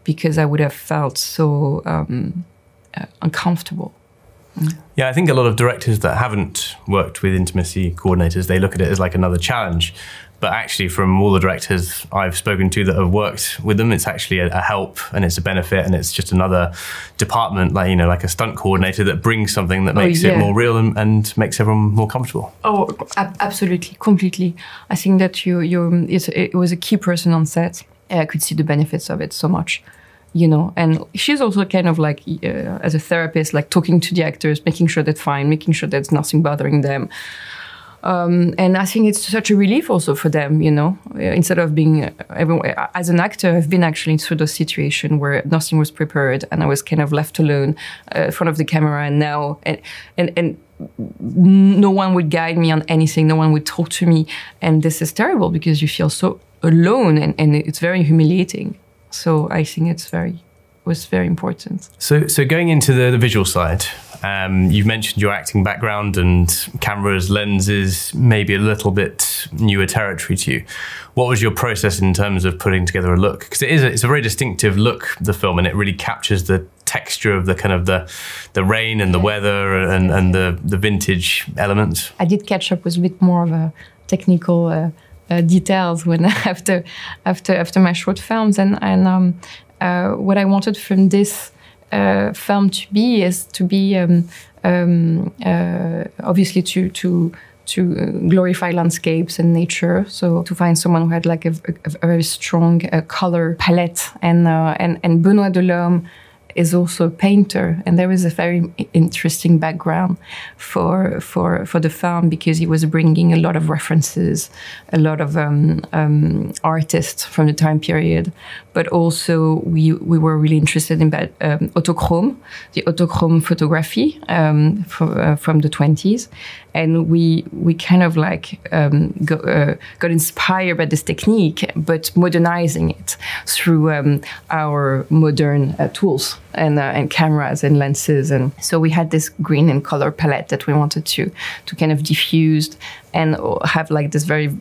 because 0.04 0.38
I 0.38 0.46
would 0.46 0.60
have 0.60 0.74
felt 0.74 1.18
so 1.18 1.82
um, 1.86 2.46
uh, 2.96 3.06
uncomfortable. 3.22 3.94
Yeah, 4.96 5.10
I 5.10 5.14
think 5.14 5.30
a 5.30 5.34
lot 5.34 5.48
of 5.48 5.58
directors 5.58 6.00
that 6.00 6.16
haven't 6.18 6.76
worked 6.88 7.22
with 7.22 7.34
intimacy 7.34 7.92
coordinators, 7.92 8.48
they 8.48 8.60
look 8.60 8.74
at 8.74 8.80
it 8.80 8.88
as 8.88 9.00
like 9.00 9.14
another 9.14 9.38
challenge. 9.38 9.94
But 10.46 10.54
actually, 10.54 10.90
from 10.90 11.24
all 11.24 11.32
the 11.34 11.40
directors 11.40 12.06
I've 12.12 12.38
spoken 12.38 12.70
to 12.70 12.84
that 12.86 12.96
have 12.96 13.12
worked 13.12 13.60
with 13.64 13.78
them, 13.78 13.92
it's 13.92 14.06
actually 14.06 14.38
a, 14.38 14.50
a 14.50 14.62
help 14.62 15.00
and 15.12 15.26
it's 15.26 15.40
a 15.40 15.42
benefit, 15.42 15.84
and 15.84 15.96
it's 15.96 16.14
just 16.14 16.32
another 16.32 16.72
department, 17.18 17.74
like 17.74 17.90
you 17.90 17.96
know, 17.96 18.08
like 18.08 18.24
a 18.24 18.28
stunt 18.28 18.56
coordinator 18.56 19.04
that 19.06 19.24
brings 19.24 19.52
something 19.52 19.86
that 19.86 19.98
oh, 19.98 20.04
makes 20.04 20.24
oh, 20.24 20.28
yeah. 20.28 20.36
it 20.36 20.38
more 20.38 20.54
real 20.54 20.78
and, 20.78 20.96
and, 21.00 21.36
makes 21.36 21.60
everyone 21.60 21.96
more 21.96 22.08
comfortable. 22.08 22.54
Oh, 22.64 22.96
ab- 23.18 23.36
absolutely, 23.40 23.98
completely. 24.00 24.56
I 24.92 24.96
think 24.96 25.18
that 25.18 25.48
you, 25.48 25.62
you, 25.62 26.06
it 26.08 26.54
was 26.54 26.72
a 26.72 26.78
key 26.78 26.98
person 26.98 27.34
on 27.34 27.48
set 27.48 27.82
I 28.12 28.26
could 28.26 28.44
see 28.44 28.54
the 28.54 28.64
benefits 28.64 29.10
of 29.10 29.20
it 29.22 29.34
so 29.34 29.48
much 29.48 29.82
you 30.34 30.48
know 30.48 30.74
and 30.76 31.04
she's 31.16 31.42
also 31.42 31.66
kind 31.66 31.88
of 31.88 31.98
like 31.98 32.22
uh, 32.44 32.78
as 32.84 32.94
a 32.94 33.00
therapist 33.00 33.54
like 33.54 33.72
talking 33.72 34.00
to 34.02 34.14
the 34.14 34.22
actors 34.22 34.64
making 34.66 34.86
sure 34.86 35.02
that's 35.02 35.22
fine 35.22 35.50
making 35.50 35.74
sure 35.74 35.88
there's 35.90 36.12
nothing 36.12 36.44
bothering 36.44 36.82
them 36.82 37.10
um, 38.06 38.54
and 38.60 38.78
I 38.78 38.86
think 38.86 39.08
it's 39.08 39.28
such 39.28 39.50
a 39.50 39.56
relief 39.56 39.90
also 39.90 40.14
for 40.14 40.30
them, 40.30 40.62
you 40.62 40.70
know, 40.70 40.98
uh, 41.16 41.20
instead 41.20 41.58
of 41.58 41.74
being, 41.74 42.06
uh, 42.06 42.88
as 42.94 43.10
an 43.10 43.20
actor, 43.20 43.56
I've 43.56 43.70
been 43.70 43.84
actually 43.84 44.18
through 44.18 44.38
those 44.38 44.54
situation 44.54 45.18
where 45.18 45.42
nothing 45.46 45.80
was 45.80 45.90
prepared 45.90 46.46
and 46.52 46.62
I 46.62 46.68
was 46.68 46.84
kind 46.84 47.02
of 47.02 47.12
left 47.12 47.40
alone 47.40 47.76
uh, 48.16 48.26
in 48.26 48.32
front 48.32 48.50
of 48.50 48.58
the 48.58 48.64
camera 48.64 49.08
and 49.08 49.18
now, 49.18 49.58
and, 49.64 49.82
and, 50.18 50.32
and 50.38 50.58
no 51.20 51.90
one 51.90 52.14
would 52.14 52.30
guide 52.30 52.60
me 52.60 52.72
on 52.72 52.84
anything. 52.84 53.26
No 53.26 53.38
one 53.38 53.52
would 53.54 53.66
talk 53.66 53.90
to 53.90 54.06
me. 54.06 54.28
And 54.62 54.84
this 54.84 55.02
is 55.02 55.12
terrible 55.12 55.50
because 55.50 55.82
you 55.82 55.88
feel 55.88 56.12
so 56.12 56.40
alone 56.62 57.18
and, 57.18 57.34
and 57.40 57.56
it's 57.56 57.80
very 57.80 58.04
humiliating. 58.04 58.78
So 59.10 59.50
I 59.50 59.64
think 59.64 59.88
it's 59.90 60.10
very 60.10 60.40
was 60.86 61.06
very 61.06 61.26
important. 61.26 61.90
So, 61.98 62.28
so 62.28 62.46
going 62.46 62.70
into 62.70 62.94
the, 62.94 63.10
the 63.10 63.18
visual 63.18 63.46
side, 63.46 63.86
um, 64.24 64.72
you've 64.72 64.86
mentioned 64.86 65.22
your 65.22 65.32
acting 65.32 65.64
background 65.64 66.18
and 66.18 66.68
cameras, 66.82 67.30
lenses, 67.30 68.14
maybe 68.14 68.56
a 68.56 68.60
little 68.60 68.92
bit 68.92 69.48
newer 69.52 69.86
territory 69.86 70.38
to 70.38 70.52
you. 70.52 70.66
What 71.14 71.28
was 71.28 71.42
your 71.42 71.52
process 71.52 72.00
in 72.00 72.14
terms 72.14 72.46
of 72.46 72.60
putting 72.60 72.86
together 72.86 73.14
a 73.14 73.18
look? 73.18 73.42
Because 73.42 73.62
it 73.62 73.70
is 73.70 73.84
a, 73.84 73.88
it's 73.88 74.04
a 74.04 74.08
very 74.08 74.22
distinctive 74.22 74.78
look, 74.78 75.16
the 75.22 75.34
film, 75.34 75.58
and 75.58 75.68
it 75.68 75.76
really 75.76 75.94
captures 75.94 76.46
the 76.46 76.66
texture 76.86 77.34
of 77.34 77.46
the 77.46 77.56
kind 77.56 77.74
of 77.74 77.86
the 77.86 78.10
the 78.54 78.64
rain 78.64 79.02
and 79.02 79.14
the 79.14 79.20
weather 79.20 79.78
and, 79.80 80.12
and 80.12 80.34
the 80.34 80.60
the 80.64 80.78
vintage 80.78 81.46
elements. 81.58 82.12
I 82.20 82.26
did 82.26 82.46
catch 82.46 82.72
up 82.72 82.84
with 82.84 82.98
a 82.98 83.00
bit 83.00 83.22
more 83.22 83.44
of 83.44 83.52
a 83.52 83.74
technical. 84.08 84.68
Uh, 84.68 84.92
uh, 85.28 85.42
details 85.42 86.06
when 86.06 86.24
after 86.46 86.84
after 87.26 87.56
after 87.56 87.80
my 87.80 87.94
short 87.94 88.20
films 88.20 88.60
and 88.60 88.78
and 88.84 89.08
um, 89.08 89.34
uh, 89.82 90.12
what 90.12 90.38
I 90.38 90.46
wanted 90.46 90.78
from 90.78 91.10
this 91.10 91.52
film 92.34 92.70
to 92.70 92.94
be 92.94 93.24
is 93.24 93.46
to 93.46 93.64
be 93.64 93.96
um, 93.98 94.28
um, 94.64 95.34
uh, 95.46 96.04
obviously 96.24 96.62
to 96.62 96.90
to 96.90 97.32
to 97.66 97.82
uh, 97.82 98.06
glorify 98.30 98.72
landscapes 98.72 99.40
and 99.40 99.54
nature. 99.54 100.06
So 100.08 100.44
to 100.44 100.56
find 100.56 100.78
someone 100.78 101.04
who 101.04 101.10
had 101.10 101.26
like 101.26 101.46
a, 101.46 101.54
a, 101.86 101.92
a 102.04 102.08
very 102.08 102.24
strong 102.24 102.82
uh, 102.92 103.02
color 103.08 103.56
palette, 103.60 104.10
and 104.22 104.48
uh, 104.48 104.76
and 104.80 105.00
and 105.04 105.22
Benoit 105.24 105.52
Delhomme 105.52 106.08
is 106.56 106.74
also 106.74 107.08
a 107.08 107.10
painter, 107.10 107.84
and 107.86 108.00
there 108.00 108.12
is 108.12 108.24
a 108.24 108.30
very 108.30 108.64
interesting 108.94 109.60
background 109.60 110.18
for 110.58 111.20
for 111.20 111.66
for 111.66 111.80
the 111.82 111.90
film 111.90 112.30
because 112.30 112.58
he 112.58 112.66
was 112.66 112.86
bringing 112.86 113.34
a 113.34 113.38
lot 113.38 113.56
of 113.56 113.70
references, 113.70 114.50
a 114.94 114.98
lot 114.98 115.20
of 115.20 115.36
um, 115.36 115.82
um, 115.92 116.54
artists 116.64 117.26
from 117.26 117.48
the 117.48 117.54
time 117.54 117.80
period, 117.80 118.32
but 118.74 118.88
also 118.88 119.56
we 119.66 119.94
we 119.94 120.18
were 120.18 120.38
really 120.38 120.58
interested 120.58 121.02
in 121.02 121.10
that 121.10 121.34
um, 121.42 121.70
autochrome, 121.76 122.38
the 122.72 122.82
autochrome 122.84 123.44
photography 123.44 124.20
um, 124.30 124.84
from 124.86 125.18
uh, 125.20 125.36
from 125.36 125.60
the 125.60 125.70
twenties, 125.70 126.30
and 126.74 127.10
we 127.10 127.44
we 127.52 127.74
kind 127.74 128.02
of 128.02 128.16
like 128.16 128.60
um, 128.72 129.14
go, 129.26 129.36
uh, 129.36 129.76
got 130.00 130.10
inspired 130.10 130.78
by 130.78 130.86
this 130.86 131.04
technique, 131.04 131.70
but 131.76 132.16
modernizing 132.16 132.92
it 132.92 133.18
through 133.46 133.92
um, 133.92 134.22
our 134.50 135.06
modern 135.10 135.76
uh, 135.80 135.90
tools 135.90 136.38
and 136.56 136.80
uh, 136.80 136.84
and 136.84 137.10
cameras 137.10 137.64
and 137.64 137.78
lenses, 137.78 138.32
and 138.32 138.52
so 138.62 138.80
we 138.80 138.90
had 138.90 139.12
this 139.12 139.30
green 139.30 139.70
and 139.70 139.84
color 139.84 140.12
palette 140.12 140.50
that 140.50 140.68
we 140.68 140.74
wanted 140.74 141.06
to 141.06 141.32
to 141.66 141.76
kind 141.76 141.92
of 141.92 142.04
diffuse 142.04 142.78
and 143.14 143.38
have 143.66 143.90
like 143.92 144.12
this 144.12 144.24
very 144.24 144.56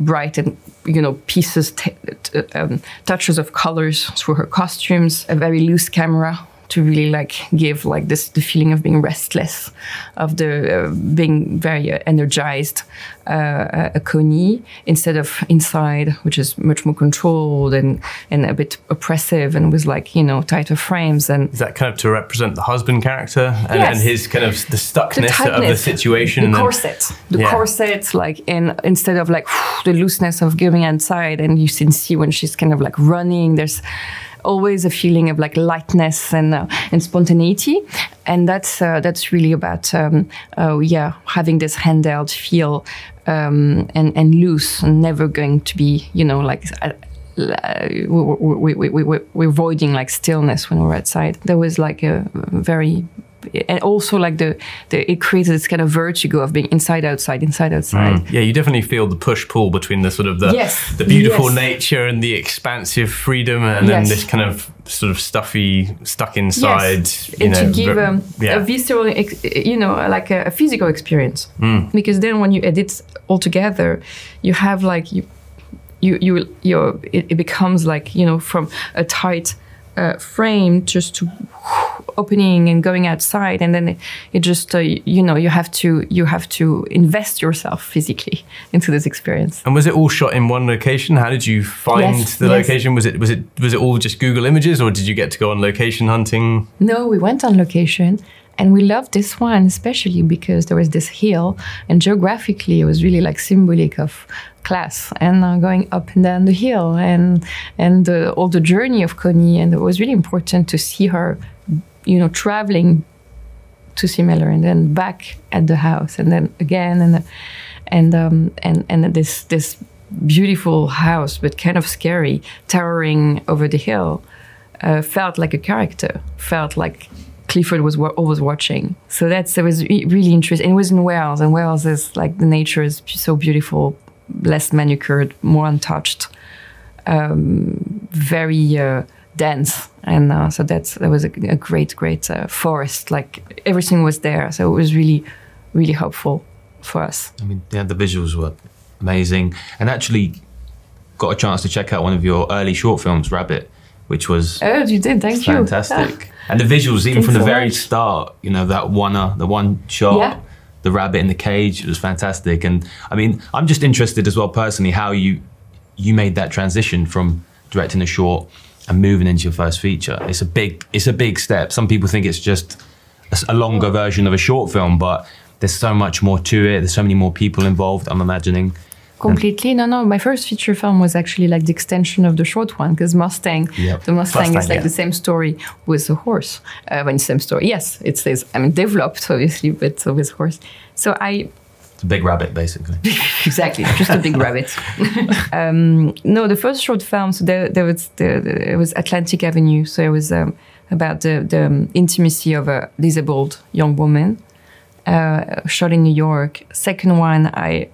bright 0.00 0.38
and 0.38 0.56
you 0.84 1.00
know 1.00 1.14
pieces 1.26 1.72
t- 1.72 1.94
t- 2.22 2.38
um, 2.54 2.82
touches 3.04 3.38
of 3.38 3.52
colors 3.52 4.06
through 4.18 4.34
her 4.34 4.46
costumes 4.46 5.26
a 5.28 5.36
very 5.36 5.60
loose 5.60 5.88
camera 5.90 6.40
to 6.70 6.82
really 6.82 7.10
like 7.10 7.34
give 7.56 7.84
like 7.84 8.08
this 8.08 8.28
the 8.30 8.40
feeling 8.40 8.72
of 8.72 8.82
being 8.82 9.02
restless, 9.02 9.70
of 10.16 10.36
the 10.36 10.50
uh, 10.86 10.90
being 11.14 11.60
very 11.60 11.92
uh, 11.92 11.98
energized, 12.06 12.82
uh, 13.26 13.90
a 13.94 14.00
Connie 14.00 14.62
instead 14.86 15.16
of 15.16 15.44
inside, 15.48 16.08
which 16.24 16.38
is 16.38 16.56
much 16.58 16.84
more 16.86 16.94
controlled 16.94 17.74
and 17.74 18.00
and 18.30 18.44
a 18.46 18.54
bit 18.54 18.76
oppressive 18.88 19.54
and 19.56 19.72
with 19.72 19.86
like 19.86 20.14
you 20.16 20.22
know 20.24 20.42
tighter 20.42 20.76
frames 20.76 21.30
and 21.30 21.52
is 21.52 21.58
that 21.58 21.74
kind 21.74 21.92
of 21.92 21.98
to 21.98 22.10
represent 22.10 22.54
the 22.54 22.62
husband 22.62 23.02
character 23.02 23.46
and, 23.68 23.80
Yes. 23.80 23.96
and 23.96 24.08
his 24.08 24.26
kind 24.26 24.44
of 24.44 24.54
the 24.70 24.76
stuckness 24.76 25.36
the 25.44 25.52
of 25.52 25.62
the 25.68 25.76
situation 25.76 26.50
the 26.52 26.58
corset, 26.58 27.12
the 27.30 27.38
Yeah. 27.40 27.50
corset, 27.50 28.14
like 28.14 28.40
in 28.46 28.74
instead 28.84 29.16
of 29.16 29.28
like 29.30 29.46
the 29.84 29.92
looseness 29.92 30.42
of 30.42 30.56
giving 30.56 30.82
inside, 30.82 31.40
and 31.40 31.58
you 31.58 31.68
can 31.68 31.92
see 31.92 32.16
when 32.16 32.30
she's 32.30 32.56
kind 32.56 32.72
of 32.72 32.80
like 32.80 32.96
running. 32.98 33.56
There's 33.56 33.82
always 34.44 34.84
a 34.84 34.90
feeling 34.90 35.30
of 35.30 35.38
like 35.38 35.56
lightness 35.56 36.32
and 36.34 36.54
uh, 36.54 36.66
and 36.92 37.02
spontaneity, 37.02 37.80
and 38.26 38.48
that's 38.48 38.80
uh, 38.82 39.00
that's 39.00 39.32
really 39.32 39.52
about 39.52 39.92
um, 39.94 40.28
uh, 40.58 40.78
yeah 40.78 41.12
having 41.24 41.58
this 41.58 41.76
handheld 41.76 42.30
feel 42.32 42.84
um, 43.26 43.88
and 43.94 44.16
and 44.16 44.34
loose, 44.34 44.82
and 44.82 45.00
never 45.02 45.28
going 45.28 45.60
to 45.62 45.76
be 45.76 46.08
you 46.14 46.24
know 46.24 46.40
like. 46.40 46.64
Uh, 46.82 46.92
uh, 47.38 47.88
we, 47.90 48.74
we, 48.74 48.88
we, 48.90 49.02
we- 49.02 49.18
we're 49.32 49.48
avoiding 49.48 49.94
like 49.94 50.10
stillness 50.10 50.68
when 50.68 50.78
we're 50.80 50.94
outside. 50.94 51.36
There 51.46 51.56
was 51.56 51.78
like 51.78 52.02
a 52.02 52.28
very, 52.34 53.02
and 53.68 53.80
also 53.82 54.16
like 54.18 54.38
the, 54.38 54.56
the 54.90 55.10
it 55.10 55.20
created 55.20 55.52
this 55.52 55.66
kind 55.68 55.82
of 55.82 55.88
vertigo 55.88 56.40
of 56.40 56.52
being 56.52 56.66
inside, 56.66 57.04
outside, 57.04 57.42
inside, 57.42 57.72
outside. 57.72 58.20
Mm. 58.20 58.30
Yeah, 58.32 58.40
you 58.40 58.52
definitely 58.52 58.82
feel 58.82 59.06
the 59.06 59.16
push 59.16 59.48
pull 59.48 59.70
between 59.70 60.02
the 60.02 60.10
sort 60.10 60.28
of 60.28 60.40
the 60.40 60.52
Yes, 60.52 60.96
the 60.96 61.04
beautiful 61.04 61.46
yes. 61.46 61.54
nature 61.54 62.06
and 62.06 62.22
the 62.22 62.34
expansive 62.34 63.10
freedom, 63.12 63.62
and 63.62 63.88
then 63.88 64.04
this 64.04 64.24
kind 64.24 64.42
of 64.48 64.70
sort 64.84 65.10
of 65.10 65.20
stuffy, 65.20 65.88
stuck 66.04 66.36
inside. 66.36 66.98
Yes, 67.06 67.28
You 67.38 67.46
and 67.46 67.54
know, 67.54 67.66
to 67.66 67.72
give 67.72 67.98
um, 67.98 68.22
yeah. 68.40 68.56
a 68.56 68.60
visceral, 68.64 69.06
ex- 69.06 69.44
you 69.44 69.76
know, 69.76 69.94
like 70.08 70.30
a, 70.30 70.44
a 70.44 70.50
physical 70.50 70.88
experience. 70.88 71.48
Mm. 71.60 71.92
Because 71.92 72.20
then 72.20 72.40
when 72.40 72.52
you 72.52 72.60
edit 72.62 73.00
all 73.28 73.38
together, 73.38 74.02
you 74.42 74.52
have 74.54 74.82
like 74.82 75.12
you, 75.12 75.26
you, 76.00 76.18
you, 76.20 76.56
you 76.62 77.00
it, 77.12 77.26
it 77.30 77.34
becomes 77.36 77.86
like 77.86 78.14
you 78.14 78.26
know 78.26 78.38
from 78.40 78.68
a 78.94 79.04
tight 79.04 79.54
uh, 79.96 80.14
frame 80.18 80.84
just 80.84 81.14
to 81.16 81.28
opening 82.20 82.68
and 82.70 82.82
going 82.82 83.06
outside, 83.06 83.62
and 83.62 83.72
then 83.74 83.88
it, 83.88 83.96
it 84.32 84.40
just 84.40 84.74
uh, 84.74 84.78
you 85.16 85.22
know 85.22 85.36
you 85.44 85.50
have 85.50 85.70
to 85.82 85.88
you 86.10 86.24
have 86.26 86.46
to 86.58 86.64
invest 86.90 87.42
yourself 87.42 87.80
physically 87.94 88.38
into 88.72 88.90
this 88.90 89.06
experience. 89.06 89.62
And 89.64 89.74
was 89.74 89.86
it 89.86 89.94
all 89.94 90.08
shot 90.08 90.32
in 90.34 90.48
one 90.48 90.66
location? 90.66 91.16
How 91.16 91.30
did 91.30 91.44
you 91.46 91.64
find 91.64 92.18
Yes, 92.18 92.36
the 92.38 92.46
yes. 92.48 92.68
location? 92.68 92.94
Was 92.94 93.06
it 93.06 93.18
was 93.18 93.30
it 93.30 93.40
was 93.60 93.72
it 93.74 93.80
all 93.80 93.98
just 93.98 94.18
Google 94.20 94.44
Images, 94.46 94.80
or 94.80 94.90
did 94.90 95.06
you 95.08 95.14
get 95.14 95.30
to 95.32 95.38
go 95.38 95.50
on 95.50 95.60
location 95.60 96.08
hunting? 96.08 96.66
No, 96.78 97.06
we 97.12 97.18
went 97.18 97.44
on 97.44 97.56
location 97.56 98.18
and 98.60 98.72
we 98.72 98.82
loved 98.82 99.12
this 99.12 99.40
one 99.40 99.64
especially 99.66 100.22
because 100.22 100.66
there 100.66 100.76
was 100.76 100.90
this 100.90 101.08
hill 101.08 101.56
and 101.88 102.02
geographically 102.02 102.80
it 102.80 102.84
was 102.84 103.02
really 103.02 103.20
like 103.20 103.38
symbolic 103.38 103.98
of 103.98 104.26
class 104.64 105.12
and 105.16 105.42
uh, 105.44 105.56
going 105.56 105.88
up 105.92 106.10
and 106.14 106.24
down 106.24 106.44
the 106.44 106.52
hill 106.52 106.94
and 106.96 107.44
and 107.78 108.08
uh, 108.08 108.34
all 108.36 108.48
the 108.48 108.60
journey 108.60 109.02
of 109.02 109.16
Connie 109.16 109.58
and 109.58 109.72
it 109.72 109.80
was 109.80 109.98
really 109.98 110.12
important 110.12 110.68
to 110.68 110.76
see 110.76 111.06
her 111.06 111.38
you 112.04 112.18
know 112.18 112.28
traveling 112.28 113.04
to 113.96 114.06
Simela 114.06 114.52
and 114.52 114.64
then 114.64 114.94
back 114.94 115.36
at 115.52 115.66
the 115.66 115.76
house 115.76 116.18
and 116.18 116.32
then 116.32 116.52
again 116.60 117.00
and 117.00 117.24
and 117.88 118.14
um, 118.14 118.52
and 118.62 118.84
and 118.88 119.14
this 119.14 119.44
this 119.44 119.76
beautiful 120.26 120.88
house 120.88 121.38
but 121.38 121.56
kind 121.56 121.76
of 121.76 121.86
scary 121.86 122.42
towering 122.68 123.42
over 123.46 123.68
the 123.68 123.78
hill 123.78 124.22
uh, 124.82 125.02
felt 125.02 125.38
like 125.38 125.54
a 125.54 125.58
character 125.58 126.20
felt 126.36 126.76
like 126.76 127.08
Clifford 127.48 127.80
was 127.80 127.96
wa- 127.96 128.08
always 128.10 128.40
watching. 128.40 128.94
So 129.08 129.28
that's 129.28 129.58
it 129.58 129.62
was 129.62 129.82
re- 129.84 130.04
really 130.06 130.32
interesting 130.32 130.70
it 130.70 130.74
was 130.74 130.90
in 130.90 131.04
Wales 131.04 131.40
and 131.40 131.52
Wales 131.52 131.84
is 131.84 132.16
like 132.16 132.38
the 132.38 132.46
nature 132.46 132.82
is 132.82 133.02
so 133.06 133.36
beautiful 133.36 133.96
less 134.42 134.72
manicured 134.72 135.34
more 135.42 135.66
untouched 135.66 136.28
um, 137.06 138.08
very 138.10 138.78
uh, 138.78 139.02
dense, 139.36 139.88
and 140.04 140.32
uh, 140.32 140.50
so 140.50 140.62
that's 140.62 140.94
that 140.94 141.08
was 141.10 141.24
a, 141.24 141.28
a 141.48 141.56
great, 141.56 141.94
great 141.96 142.30
uh, 142.30 142.46
forest. 142.46 143.10
Like 143.10 143.62
everything 143.66 144.02
was 144.02 144.20
there, 144.20 144.50
so 144.52 144.70
it 144.72 144.74
was 144.74 144.94
really, 144.94 145.24
really 145.72 145.92
helpful 145.92 146.44
for 146.82 147.02
us. 147.02 147.32
I 147.40 147.44
mean, 147.44 147.62
yeah, 147.70 147.82
the 147.84 147.94
visuals 147.94 148.34
were 148.34 148.52
amazing, 149.00 149.54
and 149.78 149.88
actually 149.90 150.34
got 151.18 151.30
a 151.30 151.36
chance 151.36 151.62
to 151.62 151.68
check 151.68 151.92
out 151.92 152.02
one 152.02 152.14
of 152.14 152.24
your 152.24 152.46
early 152.50 152.72
short 152.74 153.00
films, 153.00 153.30
Rabbit, 153.30 153.70
which 154.08 154.28
was 154.28 154.62
Oh, 154.62 154.84
you 154.86 154.98
did, 154.98 155.20
thank 155.20 155.46
you. 155.46 155.54
fantastic. 155.54 156.32
And 156.48 156.58
the 156.58 156.64
visuals, 156.64 157.06
even 157.06 157.22
Thanks 157.22 157.26
from 157.26 157.34
the 157.34 157.40
so 157.40 157.46
very 157.46 157.66
much. 157.66 157.74
start, 157.74 158.34
you 158.42 158.50
know, 158.50 158.66
that 158.66 158.90
one, 158.90 159.14
uh, 159.14 159.36
the 159.36 159.46
one 159.46 159.84
shot, 159.86 160.18
Yeah. 160.18 160.40
the 160.82 160.90
rabbit 160.90 161.18
in 161.18 161.28
the 161.28 161.34
cage, 161.34 161.82
it 161.84 161.86
was 161.86 161.96
fantastic. 161.98 162.64
And 162.64 162.84
I 163.08 163.14
mean, 163.14 163.40
I'm 163.54 163.68
just 163.68 163.84
interested 163.84 164.26
as 164.26 164.36
well 164.36 164.48
personally 164.48 164.90
how 164.90 165.12
you 165.12 165.40
you 165.96 166.12
made 166.12 166.34
that 166.34 166.50
transition 166.50 167.06
from 167.06 167.44
directing 167.70 168.02
a 168.02 168.06
short 168.06 168.48
and 168.88 169.00
moving 169.00 169.26
into 169.26 169.44
your 169.44 169.52
first 169.52 169.80
feature. 169.80 170.18
It's 170.22 170.42
a 170.42 170.46
big, 170.46 170.84
it's 170.92 171.06
a 171.06 171.12
big 171.12 171.38
step. 171.38 171.72
Some 171.72 171.86
people 171.88 172.08
think 172.08 172.26
it's 172.26 172.40
just 172.40 172.80
a, 173.48 173.54
longer 173.54 173.90
version 173.90 174.26
of 174.26 174.32
a 174.32 174.38
short 174.38 174.72
film, 174.72 174.98
but 174.98 175.26
there's 175.60 175.74
so 175.74 175.94
much 175.94 176.22
more 176.22 176.38
to 176.38 176.66
it. 176.66 176.80
There's 176.80 176.94
so 176.94 177.02
many 177.02 177.14
more 177.14 177.32
people 177.32 177.64
involved. 177.64 178.08
I'm 178.10 178.20
imagining. 178.20 178.72
Completely. 179.20 179.74
No, 179.74 179.84
no. 179.84 180.04
My 180.04 180.18
first 180.18 180.48
feature 180.48 180.74
film 180.74 180.98
was 180.98 181.14
actually 181.14 181.46
like 181.46 181.66
the 181.66 181.72
extension 181.72 182.24
of 182.24 182.38
the 182.38 182.44
short 182.44 182.78
one 182.78 182.94
because 182.94 183.14
Mustang, 183.14 183.68
Yep. 183.76 184.04
the 184.04 184.12
Mustang, 184.12 184.54
Mustang, 184.54 184.56
is 184.56 184.68
like 184.68 184.76
yeah. 184.76 184.82
the 184.82 184.88
same 184.88 185.12
story 185.12 185.58
with 185.84 186.08
a 186.08 186.14
horse. 186.14 186.60
Uh, 186.88 187.02
when 187.02 187.18
same 187.18 187.38
story, 187.38 187.68
yes, 187.68 188.00
it 188.02 188.16
says. 188.16 188.46
I 188.54 188.58
mean, 188.60 188.72
developed 188.72 189.30
obviously, 189.30 189.72
but 189.72 190.04
with 190.06 190.30
horse. 190.30 190.58
So 190.94 191.16
I 191.20 191.50
It's 192.00 192.04
a 192.06 192.06
big 192.06 192.24
rabbit, 192.24 192.54
basically. 192.54 192.96
exactly 193.44 193.84
just 193.98 194.08
a 194.08 194.16
big 194.16 194.38
rabbit. 194.38 194.74
Um, 195.52 196.14
no 196.24 196.48
the 196.48 196.56
first 196.56 196.82
short 196.82 197.02
film 197.02 197.32
so 197.32 197.44
there, 197.44 197.68
there 197.68 197.84
was 197.84 198.10
it 198.16 198.78
was 198.78 198.94
atlantic 198.96 199.44
avenue. 199.44 199.84
So 199.84 200.02
it 200.02 200.08
was 200.08 200.32
um, 200.32 200.56
about 200.90 201.20
the, 201.20 201.44
the 201.46 201.66
um, 201.66 201.90
intimacy 201.92 202.54
of 202.54 202.68
a 202.68 202.88
disabled 202.98 203.60
young 203.72 203.96
woman 203.96 204.42
uh, 205.06 205.60
shot 205.66 205.92
in 205.92 206.04
new 206.04 206.14
york. 206.14 206.64
Second 206.72 207.18
one 207.18 207.48
i 207.48 207.90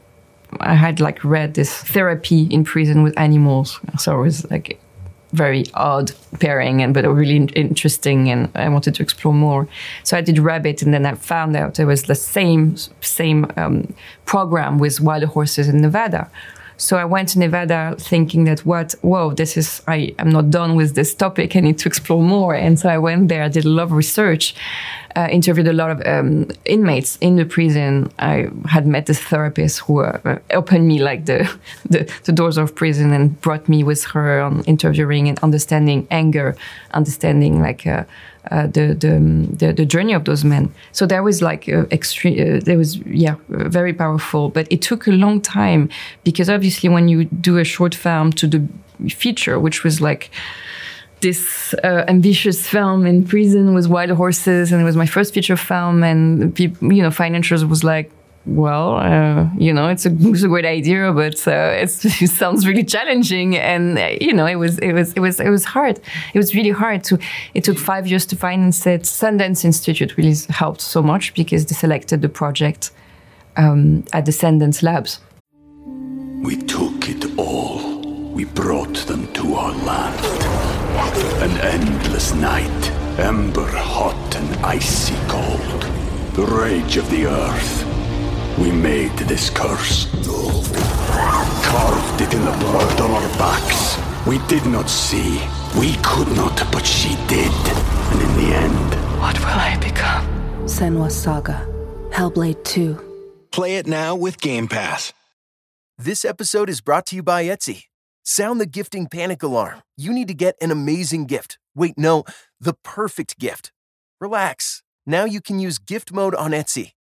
i 0.61 0.75
had 0.75 1.01
like 1.01 1.25
read 1.25 1.55
this 1.55 1.73
therapy 1.77 2.43
in 2.45 2.63
prison 2.63 3.03
with 3.03 3.19
animals. 3.19 3.81
So 3.99 4.21
it 4.21 4.23
was 4.23 4.49
like 4.53 4.79
very 5.37 5.65
odd 5.75 6.13
pairing 6.41 6.83
and 6.83 6.95
but 6.95 7.05
really 7.05 7.37
interesting 7.55 8.31
and 8.31 8.51
I 8.55 8.69
wanted 8.69 8.95
to 8.97 9.03
explore 9.03 9.35
more. 9.35 9.69
So 10.03 10.17
I 10.17 10.23
did 10.23 10.39
Rabbit 10.39 10.83
and 10.83 10.93
then 10.95 11.07
I 11.07 11.15
found 11.15 11.57
out 11.57 11.75
there 11.75 11.87
was 11.87 12.05
the 12.05 12.15
same 12.15 12.77
same 13.01 13.47
um, 13.57 13.95
program 14.25 14.79
with 14.79 15.01
wild 15.01 15.25
horses 15.25 15.69
in 15.69 15.81
Nevada. 15.81 16.31
So 16.79 16.97
I 16.99 17.05
went 17.05 17.31
to 17.31 17.39
Nevada 17.39 17.97
thinking 17.99 18.45
that 18.45 18.61
what 18.61 18.95
whoa 19.03 19.33
this 19.33 19.57
is 19.57 19.83
I 19.87 20.15
am 20.19 20.31
not 20.31 20.51
done 20.51 20.77
with 20.77 20.95
this 20.95 21.15
topic 21.15 21.57
I 21.57 21.61
need 21.61 21.79
to 21.79 21.89
explore 21.89 22.23
more 22.23 22.55
and 22.55 22.79
so 22.79 22.89
I 22.89 22.99
went 22.99 23.29
there 23.29 23.43
I 23.45 23.49
did 23.49 23.65
a 23.65 23.69
lot 23.69 23.85
of 23.85 23.93
research 23.93 24.55
uh, 25.17 25.29
interviewed 25.31 25.67
a 25.67 25.73
lot 25.73 25.91
of 25.91 26.07
um, 26.07 26.47
inmates 26.67 27.17
in 27.21 27.37
the 27.37 27.45
prison. 27.47 28.13
I 28.19 28.49
had 28.69 28.87
met 28.87 29.07
this 29.07 29.19
therapist 29.19 29.81
who 29.81 30.01
uh, 30.01 30.39
opened 30.51 30.87
me 30.87 31.03
like 31.03 31.25
the, 31.25 31.51
the, 31.89 32.13
the 32.25 32.33
doors 32.33 32.59
of 32.59 32.75
prison 32.75 33.13
and 33.13 33.41
brought 33.41 33.67
me 33.69 33.83
with 33.83 34.05
her 34.05 34.43
on 34.43 34.63
interviewing 34.65 35.29
and 35.29 35.39
understanding 35.39 36.07
anger, 36.11 36.55
understanding 36.93 37.61
like. 37.61 37.87
Uh, 37.87 38.05
uh, 38.51 38.67
the, 38.67 38.95
the, 38.95 39.49
the 39.57 39.73
the 39.73 39.85
journey 39.85 40.13
of 40.13 40.25
those 40.25 40.45
men. 40.45 40.73
So 40.93 41.07
there 41.07 41.23
was 41.23 41.43
like 41.43 41.69
uh, 41.69 41.87
extreme. 41.91 42.35
Uh, 42.35 42.61
there 42.61 42.79
was 42.79 42.99
yeah, 43.07 43.37
very 43.49 43.93
powerful. 43.93 44.51
But 44.51 44.67
it 44.71 44.83
took 44.83 45.07
a 45.07 45.13
long 45.13 45.41
time 45.41 45.89
because 46.25 46.49
obviously 46.49 46.89
when 46.89 47.09
you 47.09 47.25
do 47.25 47.59
a 47.59 47.65
short 47.65 47.95
film 47.95 48.33
to 48.33 48.47
the 48.47 48.67
feature, 49.09 49.59
which 49.59 49.85
was 49.85 50.01
like 50.01 50.31
this 51.21 51.75
uh, 51.83 52.05
ambitious 52.09 52.67
film 52.67 53.07
in 53.07 53.25
prison 53.25 53.75
with 53.75 53.89
wild 53.89 54.11
horses, 54.11 54.73
and 54.73 54.81
it 54.81 54.85
was 54.85 54.97
my 54.97 55.07
first 55.07 55.35
feature 55.35 55.57
film, 55.57 56.03
and 56.03 56.59
you 56.59 57.03
know, 57.03 57.11
financiers 57.11 57.65
was 57.65 57.83
like, 57.83 58.11
well, 58.47 58.97
uh, 58.97 59.49
you 59.59 59.73
know, 59.73 59.89
it's 59.89 60.07
a, 60.07 60.11
it's 60.21 60.43
a 60.43 60.49
great 60.49 60.65
idea, 60.65 61.13
but 61.13 61.47
uh, 61.47 61.73
it 61.81 61.91
sounds 61.91 62.67
really 62.67 62.85
challenging, 62.85 63.57
and 63.57 63.99
uh, 63.99 64.17
you 64.21 64.33
know, 64.33 64.47
it 64.47 64.57
was 64.57 64.79
it 64.79 64.93
was 64.93 65.13
it 65.15 65.21
was 65.21 65.41
it 65.41 65.51
was 65.51 65.65
hard. 65.65 66.01
It 66.33 66.39
was 66.39 66.55
really 66.55 66.71
hard 66.71 67.05
to. 67.05 67.19
It 67.55 67.65
took 67.65 67.79
five 67.79 68.07
years 68.07 68.25
to 68.27 68.37
finance 68.37 68.87
it. 68.87 69.03
Sundance 69.03 69.65
Institute 69.65 70.17
really 70.17 70.35
helped 70.49 70.81
so 70.81 71.03
much 71.03 71.35
because 71.35 71.67
they 71.67 71.75
selected 71.75 72.23
the 72.23 72.29
project 72.29 72.93
um, 73.57 74.05
at 74.13 74.27
the 74.27 74.33
Sundance 74.33 74.83
Labs. 74.83 75.21
We 76.43 76.57
took 76.57 77.09
it 77.09 77.39
all. 77.39 78.01
We 78.33 78.45
brought 78.45 78.97
them 79.07 79.33
to 79.33 79.55
our 79.55 79.73
land. 79.73 80.25
An 81.43 81.51
endless 81.61 82.33
night, 82.35 82.91
ember 83.19 83.67
hot 83.67 84.37
and 84.37 84.65
icy 84.65 85.17
cold. 85.27 85.83
The 86.35 86.47
rage 86.47 86.97
of 86.97 87.11
the 87.11 87.27
earth. 87.27 87.96
We 88.59 88.71
made 88.73 89.13
this 89.19 89.51
curse. 89.51 90.07
Carved 91.63 92.21
it 92.23 92.33
in 92.33 92.45
the 92.45 92.57
blood 92.59 93.01
on 93.01 93.11
our 93.11 93.29
backs. 93.39 93.99
We 94.27 94.39
did 94.49 94.65
not 94.67 94.89
see. 94.89 95.41
We 95.79 95.95
could 96.03 96.29
not, 96.37 96.57
but 96.73 96.87
she 96.87 97.11
did. 97.27 97.53
And 98.13 98.23
in 98.23 98.37
the 98.37 98.55
end, 98.55 98.95
What 99.21 99.39
will 99.39 99.47
I 99.47 99.77
become? 99.81 100.27
Senua's 100.67 101.15
Saga. 101.15 101.67
Hellblade 102.11 102.63
2. 102.65 103.49
Play 103.53 103.77
it 103.77 103.87
now 103.87 104.15
with 104.17 104.41
Game 104.41 104.69
Pass. 104.69 105.13
This 105.99 106.25
episode 106.25 106.69
is 106.69 106.81
brought 106.81 107.07
to 107.07 107.17
you 107.17 107.23
by 107.23 107.45
Etsy. 107.45 107.85
Sound 108.25 108.61
the 108.61 108.67
gifting 108.67 109.07
panic 109.07 109.43
alarm. 109.43 109.83
You 109.97 110.13
need 110.13 110.29
to 110.29 110.35
get 110.35 110.57
an 110.61 110.71
amazing 110.71 111.27
gift. 111.27 111.59
Wait, 111.75 111.97
no, 111.97 112.25
the 112.61 112.75
perfect 112.83 113.39
gift. 113.39 113.73
Relax. 114.21 114.83
Now 115.07 115.25
you 115.25 115.41
can 115.41 115.59
use 115.61 115.79
gift 115.79 116.13
mode 116.13 116.35
on 116.35 116.51
Etsy. 116.53 116.93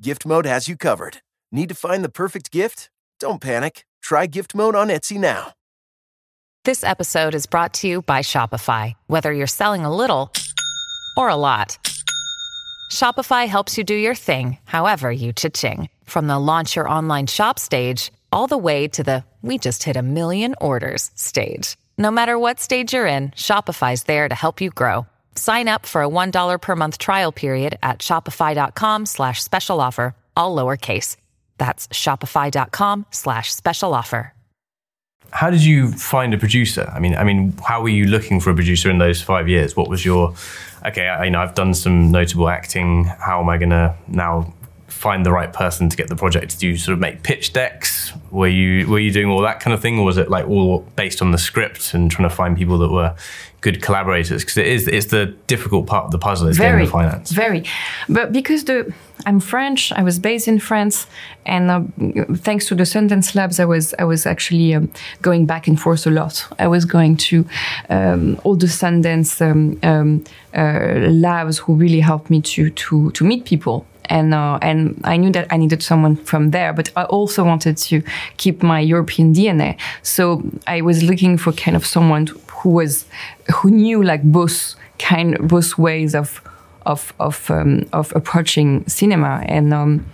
Gift 0.00 0.26
Mode 0.26 0.46
has 0.46 0.68
you 0.68 0.76
covered. 0.76 1.18
Need 1.52 1.68
to 1.68 1.74
find 1.74 2.04
the 2.04 2.08
perfect 2.08 2.50
gift? 2.50 2.90
Don't 3.20 3.40
panic. 3.40 3.84
Try 4.02 4.26
Gift 4.26 4.54
Mode 4.54 4.74
on 4.74 4.88
Etsy 4.88 5.18
now. 5.18 5.52
This 6.64 6.84
episode 6.84 7.34
is 7.34 7.46
brought 7.46 7.74
to 7.74 7.88
you 7.88 8.02
by 8.02 8.20
Shopify. 8.20 8.94
Whether 9.08 9.32
you're 9.32 9.46
selling 9.48 9.84
a 9.84 9.94
little 9.94 10.32
or 11.16 11.28
a 11.28 11.36
lot, 11.36 11.78
Shopify 12.92 13.46
helps 13.48 13.76
you 13.76 13.84
do 13.84 13.94
your 13.94 14.14
thing, 14.14 14.58
however 14.64 15.10
you 15.10 15.32
cha-ching. 15.32 15.88
From 16.04 16.26
the 16.28 16.38
launch 16.38 16.76
your 16.76 16.88
online 16.88 17.26
shop 17.26 17.58
stage, 17.58 18.12
all 18.32 18.46
the 18.46 18.58
way 18.58 18.88
to 18.88 19.02
the 19.02 19.24
we 19.42 19.58
just 19.58 19.82
hit 19.82 19.96
a 19.96 20.02
million 20.02 20.54
orders 20.60 21.10
stage. 21.16 21.76
No 21.98 22.10
matter 22.10 22.38
what 22.38 22.60
stage 22.60 22.92
you're 22.94 23.06
in, 23.06 23.30
Shopify's 23.32 24.04
there 24.04 24.28
to 24.28 24.34
help 24.34 24.60
you 24.60 24.70
grow. 24.70 25.06
Sign 25.34 25.68
up 25.68 25.86
for 25.86 26.02
a 26.02 26.08
$1 26.08 26.60
per 26.60 26.76
month 26.76 26.98
trial 26.98 27.32
period 27.32 27.78
at 27.82 27.98
shopify.com 27.98 29.06
slash 29.06 29.42
special 29.42 29.80
offer, 29.80 30.14
all 30.36 30.56
lowercase. 30.56 31.16
That's 31.58 31.88
shopify.com 31.88 33.06
slash 33.10 33.52
special 33.52 33.94
offer. 33.94 34.32
How 35.30 35.50
did 35.50 35.64
you 35.64 35.92
find 35.92 36.34
a 36.34 36.38
producer? 36.38 36.92
I 36.94 37.00
mean, 37.00 37.14
I 37.14 37.24
mean, 37.24 37.54
how 37.66 37.80
were 37.80 37.88
you 37.88 38.04
looking 38.04 38.38
for 38.38 38.50
a 38.50 38.54
producer 38.54 38.90
in 38.90 38.98
those 38.98 39.22
five 39.22 39.48
years? 39.48 39.74
What 39.74 39.88
was 39.88 40.04
your, 40.04 40.34
okay, 40.84 41.08
I, 41.08 41.24
you 41.24 41.30
know, 41.30 41.40
I've 41.40 41.54
done 41.54 41.72
some 41.72 42.10
notable 42.10 42.50
acting. 42.50 43.04
How 43.04 43.40
am 43.40 43.48
I 43.48 43.56
going 43.56 43.70
to 43.70 43.94
now 44.08 44.52
find 45.02 45.26
the 45.26 45.32
right 45.32 45.52
person 45.52 45.88
to 45.88 45.96
get 45.96 46.08
the 46.08 46.14
project? 46.14 46.52
Did 46.52 46.62
you 46.62 46.76
sort 46.76 46.94
of 46.94 47.00
make 47.00 47.24
pitch 47.24 47.52
decks? 47.52 48.12
Were 48.30 48.46
you 48.60 48.86
were 48.86 49.00
you 49.00 49.10
doing 49.10 49.28
all 49.28 49.42
that 49.42 49.58
kind 49.58 49.74
of 49.74 49.82
thing, 49.82 49.98
or 49.98 50.04
was 50.04 50.16
it 50.16 50.30
like 50.30 50.46
all 50.46 50.86
based 50.94 51.20
on 51.20 51.32
the 51.32 51.38
script 51.38 51.92
and 51.92 52.10
trying 52.10 52.28
to 52.28 52.34
find 52.34 52.56
people 52.56 52.78
that 52.78 52.90
were 52.90 53.14
good 53.60 53.82
collaborators? 53.82 54.42
Because 54.42 54.58
it 54.58 54.68
is 54.68 54.86
it's 54.86 55.06
the 55.06 55.26
difficult 55.48 55.86
part 55.88 56.04
of 56.04 56.12
the 56.12 56.18
puzzle 56.18 56.46
is 56.46 56.56
getting 56.56 56.72
very 56.72 56.84
the 56.86 56.92
finance. 56.92 57.32
very 57.32 57.64
but 58.08 58.32
because 58.32 58.64
the 58.64 58.94
i'm 59.24 59.38
french 59.38 59.92
i 59.92 60.02
was 60.02 60.18
based 60.18 60.48
in 60.48 60.58
france 60.58 61.06
and 61.46 61.70
uh, 61.70 61.80
thanks 62.46 62.66
to 62.66 62.74
the 62.74 62.82
sundance 62.84 63.34
labs 63.36 63.60
i 63.60 63.64
was 63.64 63.94
i 63.98 64.04
was 64.04 64.26
actually 64.26 64.74
um, 64.74 64.90
going 65.20 65.46
back 65.46 65.68
and 65.68 65.78
forth 65.78 66.06
a 66.06 66.10
lot 66.10 66.34
i 66.58 66.66
was 66.66 66.84
going 66.84 67.16
to 67.16 67.46
um, 67.88 68.40
all 68.44 68.56
the 68.56 68.66
sundance 68.66 69.40
um, 69.40 69.78
um, 69.84 70.24
uh, 70.56 71.08
labs 71.10 71.58
who 71.58 71.74
really 71.74 72.00
helped 72.00 72.30
me 72.30 72.40
to 72.40 72.70
to 72.70 73.10
to 73.12 73.24
meet 73.24 73.44
people 73.44 73.86
and 74.12 74.34
uh, 74.34 74.58
and 74.60 75.00
I 75.04 75.16
knew 75.16 75.32
that 75.32 75.46
I 75.50 75.56
needed 75.56 75.82
someone 75.82 76.16
from 76.16 76.50
there, 76.50 76.72
but 76.72 76.90
I 76.96 77.04
also 77.04 77.42
wanted 77.44 77.76
to 77.78 78.02
keep 78.36 78.62
my 78.62 78.78
European 78.78 79.32
DNA. 79.34 79.78
So 80.02 80.42
I 80.66 80.82
was 80.82 81.02
looking 81.02 81.38
for 81.38 81.52
kind 81.52 81.76
of 81.76 81.86
someone 81.86 82.26
who 82.58 82.70
was 82.70 83.06
who 83.54 83.70
knew 83.70 84.02
like 84.02 84.22
both 84.22 84.74
kind 84.98 85.36
both 85.48 85.78
ways 85.78 86.14
of 86.14 86.42
of 86.84 87.12
of 87.18 87.50
um, 87.50 87.86
of 87.92 88.12
approaching 88.14 88.84
cinema 88.86 89.42
and. 89.46 89.72
Um, 89.72 90.04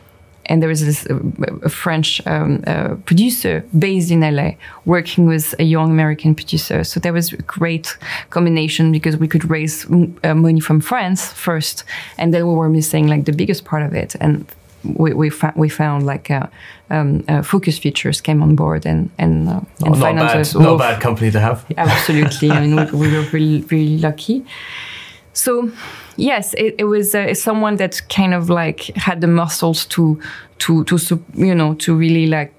and 0.48 0.62
there 0.62 0.68
was 0.68 0.84
this 0.84 1.06
uh, 1.06 1.18
a 1.62 1.68
French 1.68 2.26
um, 2.26 2.62
uh, 2.66 2.94
producer 3.04 3.64
based 3.78 4.10
in 4.10 4.20
LA 4.20 4.52
working 4.84 5.26
with 5.26 5.54
a 5.58 5.64
young 5.64 5.90
American 5.90 6.34
producer. 6.34 6.84
So 6.84 7.00
there 7.00 7.12
was 7.12 7.32
a 7.32 7.36
great 7.42 7.96
combination 8.30 8.92
because 8.92 9.16
we 9.16 9.28
could 9.28 9.48
raise 9.50 9.86
uh, 10.24 10.34
money 10.34 10.60
from 10.60 10.80
France 10.80 11.32
first, 11.32 11.84
and 12.16 12.32
then 12.32 12.46
we 12.46 12.54
were 12.54 12.68
missing 12.68 13.08
like 13.08 13.24
the 13.24 13.32
biggest 13.32 13.64
part 13.64 13.82
of 13.82 13.94
it. 13.94 14.14
And 14.20 14.46
we 14.84 15.12
we, 15.12 15.30
we 15.56 15.68
found 15.68 16.06
like 16.06 16.30
uh, 16.30 16.46
um, 16.90 17.24
uh, 17.28 17.42
Focus 17.42 17.78
Features 17.78 18.20
came 18.20 18.42
on 18.42 18.54
board 18.54 18.86
and 18.86 19.10
and, 19.18 19.48
uh, 19.48 19.52
and 19.52 19.64
Not, 19.80 19.90
not, 19.90 19.92
bad, 19.92 20.00
financed 20.00 20.56
us. 20.56 20.62
not 20.62 20.78
bad 20.78 21.00
company 21.00 21.30
to 21.30 21.40
have. 21.40 21.64
Absolutely. 21.76 22.50
I 22.50 22.66
mean, 22.66 22.76
we, 22.76 23.08
we 23.08 23.16
were 23.16 23.24
really, 23.32 23.60
really 23.62 23.98
lucky. 23.98 24.44
So, 25.38 25.70
yes, 26.16 26.52
it, 26.54 26.74
it 26.78 26.84
was 26.84 27.14
uh, 27.14 27.32
someone 27.34 27.76
that 27.76 28.02
kind 28.08 28.34
of 28.34 28.50
like 28.50 28.80
had 28.96 29.20
the 29.20 29.28
muscles 29.28 29.86
to, 29.86 30.20
to, 30.58 30.82
to, 30.84 31.24
you 31.34 31.54
know, 31.54 31.74
to 31.74 31.94
really 31.94 32.26
like 32.26 32.52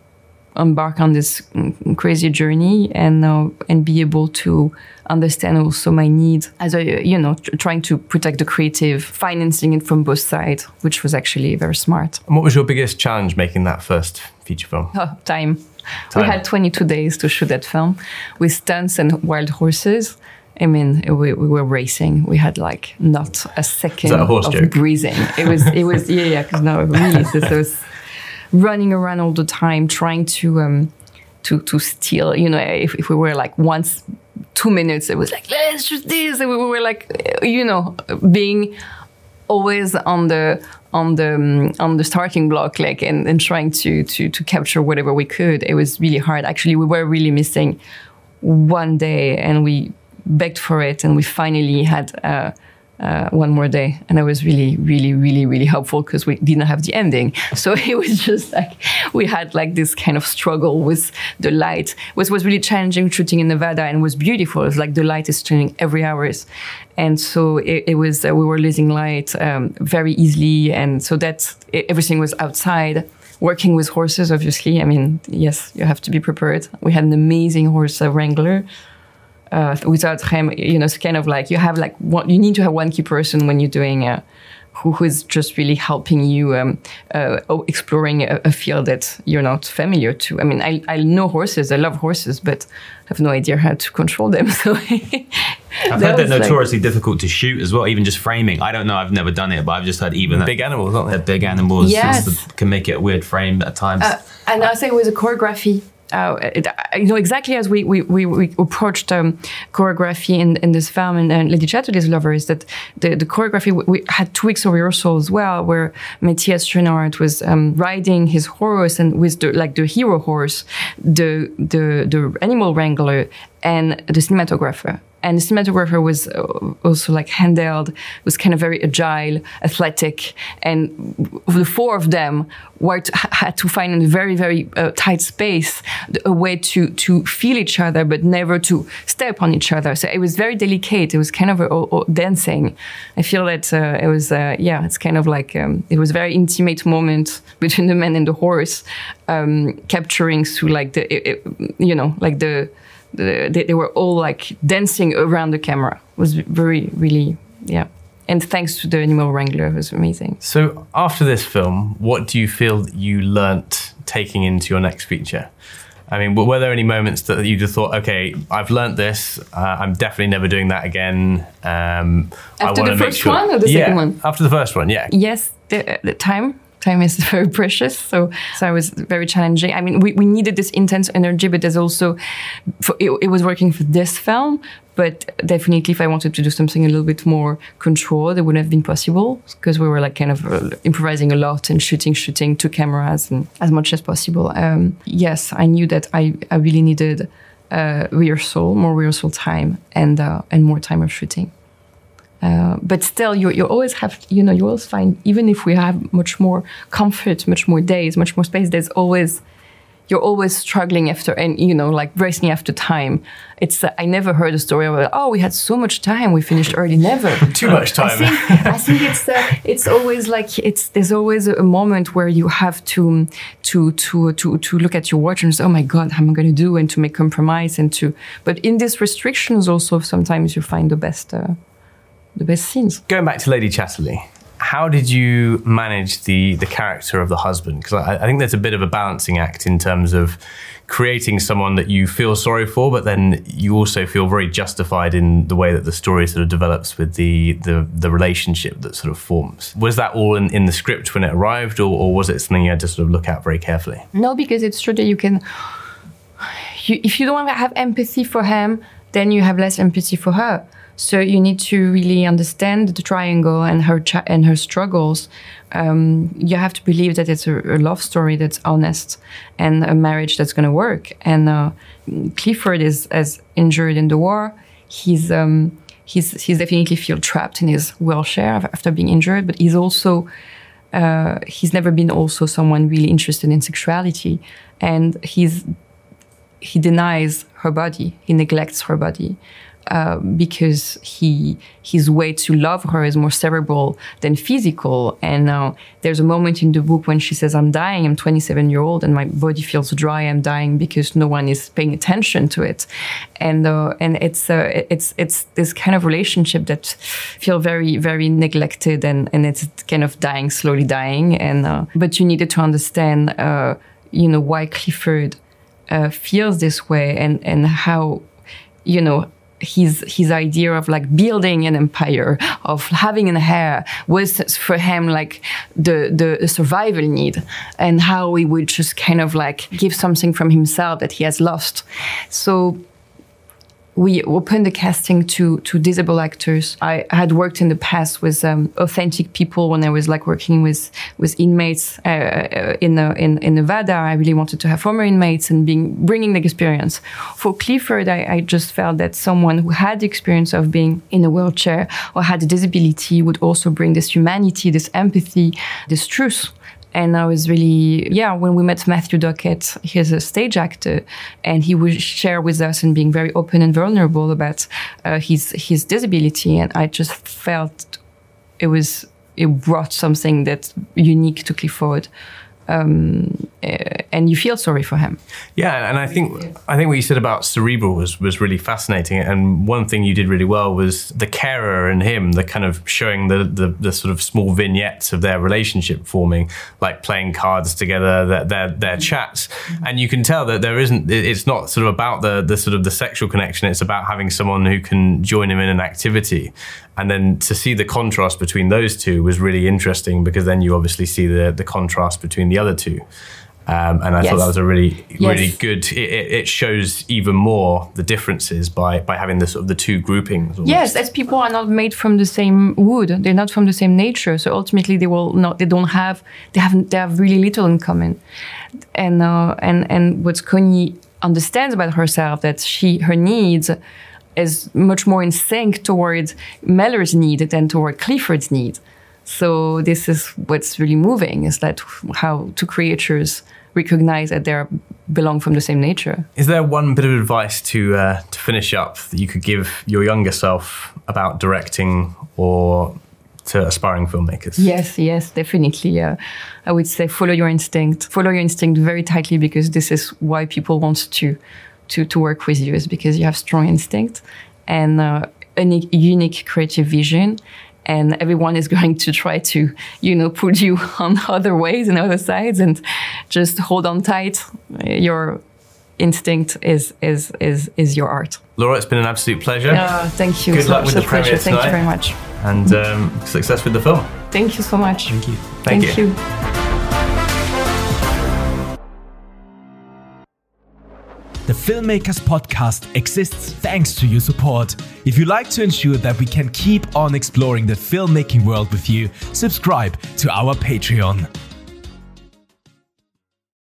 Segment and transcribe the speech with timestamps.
[0.55, 1.41] embark on this
[1.97, 4.71] crazy journey and uh, and be able to
[5.09, 9.73] understand also my needs as a you know tr- trying to protect the creative financing
[9.73, 13.37] it from both sides which was actually very smart And what was your biggest challenge
[13.37, 14.89] making that first feature film?
[14.95, 15.57] Oh, time.
[16.09, 16.23] Time.
[16.23, 17.97] We had 22 days to shoot that film
[18.39, 20.17] with stunts and wild horses.
[20.59, 22.23] I mean, we, we were racing.
[22.23, 24.71] We had like not a second a of joke?
[24.71, 25.15] breathing.
[25.37, 26.43] It was, it was, yeah, yeah.
[26.43, 27.81] Because no, really, so, it was
[28.51, 30.93] running around all the time, trying to, um,
[31.43, 32.35] to, to steal.
[32.35, 34.03] You know, if, if we were like once,
[34.53, 37.95] two minutes, it was like let's shoot this, and we were like, you know,
[38.31, 38.75] being
[39.47, 44.03] always on the on the um, on the starting block like and, and trying to
[44.03, 47.79] to to capture whatever we could it was really hard actually we were really missing
[48.41, 49.91] one day and we
[50.25, 52.51] begged for it and we finally had uh,
[52.99, 56.63] uh, one more day, and that was really, really, really, really helpful because we didn't
[56.63, 57.33] have the ending.
[57.55, 58.73] So it was just like
[59.13, 61.95] we had like this kind of struggle with the light.
[62.09, 64.63] It was really challenging shooting in Nevada and was beautiful.
[64.63, 66.45] It was like the light is changing every hours,
[66.97, 71.17] and so it, it was uh, we were losing light um, very easily, and so
[71.17, 73.09] that everything was outside
[73.39, 74.81] working with horses, obviously.
[74.81, 76.67] I mean, yes, you have to be prepared.
[76.81, 78.65] We had an amazing horse wrangler.
[79.51, 82.55] Uh, without him, you know, it's kind of like you have like one, you need
[82.55, 84.21] to have one key person when you're doing uh,
[84.73, 86.77] who, who is just really helping you um,
[87.13, 90.39] uh, exploring a, a, field that you're not familiar to.
[90.39, 92.65] I mean, I, I know horses, I love horses, but
[93.05, 94.47] I have no idea how to control them.
[95.79, 98.61] So I've heard they're notoriously like, difficult to shoot as well, even just framing.
[98.61, 101.11] I don't know, I've never done it, but I've just heard even big animals, aren't
[101.11, 101.33] they?
[101.33, 102.45] Big animals yes.
[102.53, 104.01] can make it a weird frame at times.
[104.01, 106.51] Uh, and I say with a choreography, uh,
[106.95, 109.37] you know exactly as we we, we, approached um,
[109.73, 112.65] choreography in, in this film and, and Lady Chatterley's Lover is that
[112.97, 117.41] the, the choreography we, had two weeks of rehearsal as well where Matthias Schoenaerts was
[117.43, 120.65] um, riding his horse and with the like the hero horse
[120.97, 123.29] the the the animal wrangler
[123.63, 124.99] and the cinematographer.
[125.21, 126.43] And the cinematographer was uh,
[126.85, 127.93] also like handheld
[128.23, 130.33] was kind of very agile athletic
[130.63, 132.47] and the four of them
[132.79, 135.83] were to, had to find in a very very uh, tight space
[136.23, 139.93] a way to to feel each other but never to step on each other.
[139.93, 141.13] So it was very delicate.
[141.13, 142.77] It was kind of a, a, a dancing.
[143.17, 146.11] I feel that uh, it was uh, yeah it's kind of like um, it was
[146.11, 148.85] a very intimate moment between the man and the horse
[149.27, 152.69] um, capturing through like the it, it, you know like the
[153.13, 155.99] they, they were all like dancing around the camera.
[156.11, 157.87] It was very, really, yeah.
[158.27, 160.37] And thanks to the animal wrangler, it was amazing.
[160.39, 165.49] So, after this film, what do you feel you learnt taking into your next feature?
[166.11, 169.39] I mean, were there any moments that you just thought, okay, I've learnt this.
[169.53, 171.45] Uh, I'm definitely never doing that again.
[171.63, 173.33] Um, after the first sure.
[173.33, 174.21] one or the yeah, second one?
[174.23, 175.07] After the first one, yeah.
[175.11, 177.97] Yes, the, the time time is very precious.
[177.97, 179.73] So, so it was very challenging.
[179.73, 182.17] I mean, we, we needed this intense energy, but there's also,
[182.81, 184.61] for, it, it, was working for this film,
[184.95, 188.63] but definitely if I wanted to do something a little bit more controlled, it wouldn't
[188.63, 192.13] have been possible because we were like kind of uh, improvising a lot and shooting,
[192.13, 194.51] shooting two cameras and as much as possible.
[194.55, 197.29] Um, yes, I knew that I, I really needed
[197.71, 201.51] uh, rehearsal, more rehearsal time and, uh, and more time of shooting.
[202.41, 205.75] Uh, but still, you, you always have, you know, you always find, even if we
[205.75, 209.41] have much more comfort, much more days, much more space, there's always,
[210.07, 213.21] you're always struggling after, and, you know, like racing after time.
[213.57, 216.41] It's, uh, I never heard a story about, oh, we had so much time, we
[216.41, 216.95] finished early.
[216.95, 217.35] Never.
[217.53, 218.09] Too much time.
[218.09, 222.29] I think, I think it's, uh, it's always like, it's, there's always a, moment where
[222.29, 223.27] you have to,
[223.63, 226.29] to, to, to, to look at your watch and say, oh my God, how am
[226.29, 226.77] I going to do?
[226.77, 228.15] And to make compromise and to,
[228.45, 231.49] but in these restrictions also, sometimes you find the best, uh,
[232.39, 232.99] the best scenes.
[233.07, 234.25] Going back to Lady Chatterley,
[234.57, 237.81] how did you manage the the character of the husband?
[237.81, 240.37] Because I, I, think there's a bit of a balancing act in terms of
[240.87, 245.47] creating someone that you feel sorry for, but then you also feel very justified in
[245.47, 249.11] the way that the story sort of develops with the the, the relationship that sort
[249.11, 249.75] of forms.
[249.75, 252.63] Was that all in, in the script when it arrived, or, or was it something
[252.63, 254.01] you had to sort of look at very carefully?
[254.13, 255.41] No, because it's true that you can.
[256.85, 260.65] You, if you don't have empathy for him, then you have less empathy for her.
[260.95, 265.29] So you need to really understand the triangle and her and her struggles.
[265.71, 269.17] Um, you have to believe that it's a, a, love story that's honest
[269.57, 271.13] and a marriage that's going to work.
[271.21, 271.71] And uh,
[272.35, 274.53] Clifford is as injured in the war.
[274.89, 279.75] He's um, he's he's definitely feel trapped in his wheelchair after being injured, but he's
[279.75, 280.27] also
[280.91, 284.39] uh, he's never been also someone really interested in sexuality,
[284.81, 285.63] and he's
[286.61, 288.17] he denies her body.
[288.25, 289.37] He neglects her body.
[289.89, 295.17] Uh, because he his way to love her is more cerebral than physical.
[295.23, 298.05] And uh, there's a moment in the book when she says, "I'm dying.
[298.05, 300.21] I'm 27 year old, and my body feels dry.
[300.21, 302.85] I'm dying because no one is paying attention to it."
[303.37, 306.85] And uh, and it's uh, it's it's this kind of relationship that
[307.39, 311.35] feel very very neglected, and and it's kind of dying slowly dying.
[311.35, 313.33] And uh, but you needed to understand,
[314.11, 315.35] you know, why Clifford.
[315.89, 318.21] Uh, feels this way and and how
[318.83, 319.25] you know
[319.61, 325.07] his his idea of like building an empire of having an heir was for him
[325.07, 325.41] like
[325.75, 326.09] the
[326.39, 327.43] the survival need
[327.77, 331.39] and how he would just kind of like give something from himself that he has
[331.41, 331.83] lost.
[332.29, 332.77] So
[333.95, 336.77] we opened the casting to to disabled actors.
[336.81, 340.61] I had worked in the past with um, authentic people when I was like working
[340.61, 343.93] with with inmates uh, uh in, in in Nevada.
[343.93, 347.01] I really wanted to have former inmates and being bringing the experience.
[347.35, 351.25] For Clifford, I, I just felt that someone who had the experience of being in
[351.25, 355.53] a wheelchair or had a disability would also bring this humanity, this empathy,
[355.89, 356.51] this truth
[356.93, 361.01] and I was really, yeah, when we met Matthew Duckett, he's a stage actor,
[361.43, 364.65] and he would share with us and being very open and vulnerable about
[365.05, 367.97] uh, his his disability, and I just felt
[368.59, 369.05] it was
[369.37, 372.07] it brought something that's unique to Clifford.
[372.67, 375.19] Um, Uh, and you feel sorry for him.
[375.55, 379.19] Yeah, and I think I think what you said about cerebral was was really fascinating.
[379.19, 382.81] And one thing you did really well was the carer and him, the kind of
[382.89, 386.49] showing the the, the sort of small vignettes of their relationship forming,
[386.79, 388.99] like playing cards together, their their, their mm-hmm.
[389.01, 389.49] chats,
[389.85, 391.11] and you can tell that there isn't.
[391.11, 393.67] It's not sort of about the the sort of the sexual connection.
[393.67, 396.53] It's about having someone who can join him in an activity.
[396.97, 400.75] And then to see the contrast between those two was really interesting because then you
[400.75, 403.01] obviously see the the contrast between the other two.
[403.69, 404.31] Um, and I yes.
[404.31, 405.57] thought that was a really, really yes.
[405.57, 405.91] good.
[405.91, 410.01] It, it, shows even more the differences by by having the sort of the two
[410.01, 410.57] groupings.
[410.57, 410.69] Almost.
[410.69, 413.95] Yes, as people are not made from the same wood, they're not from the same
[413.95, 414.39] nature.
[414.39, 415.59] So ultimately, they will not.
[415.59, 416.23] They don't have.
[416.53, 416.89] They have.
[416.89, 418.19] They have really little in common.
[418.95, 423.69] And uh, and and what Connie understands about herself that she her needs
[424.35, 428.79] is much more in sync towards Mellors' need than toward Clifford's need.
[429.25, 431.81] So this is what's really moving is that
[432.15, 433.43] how two creatures
[433.83, 434.55] recognize that they
[435.11, 436.17] belong from the same nature.
[436.35, 439.67] Is there one bit of advice to uh, to finish up that you could give
[439.93, 441.93] your younger self about directing
[442.37, 442.95] or
[443.51, 444.55] to aspiring filmmakers?
[444.57, 446.01] Yes, yes, definitely.
[446.01, 446.15] Uh,
[446.65, 448.07] I would say follow your instinct.
[448.15, 451.37] Follow your instinct very tightly because this is why people want to
[451.89, 454.21] to to work with you is because you have strong instinct
[454.67, 455.25] and uh,
[455.57, 457.37] a unique creative vision
[457.89, 461.97] and everyone is going to try to, you know, put you on other ways and
[461.97, 462.81] other sides and
[463.29, 464.45] just hold on tight.
[464.85, 465.41] Your
[465.97, 468.37] instinct is is is is your art.
[468.57, 469.71] Laure, it's been an absolute pleasure.
[469.71, 470.53] Uh, thank you.
[470.53, 471.37] Good luck with the pleasure.
[471.37, 471.65] Thank tonight.
[471.65, 472.13] you very much.
[472.43, 474.05] And um, success with the film.
[474.31, 475.09] Thank you so much.
[475.09, 475.35] Thank you.
[475.63, 476.07] Thank, thank you.
[476.07, 476.68] you.
[481.49, 484.75] The Filmmakers Podcast exists thanks to your support.
[485.05, 488.87] If you'd like to ensure that we can keep on exploring the filmmaking world with
[488.87, 491.48] you, subscribe to our Patreon.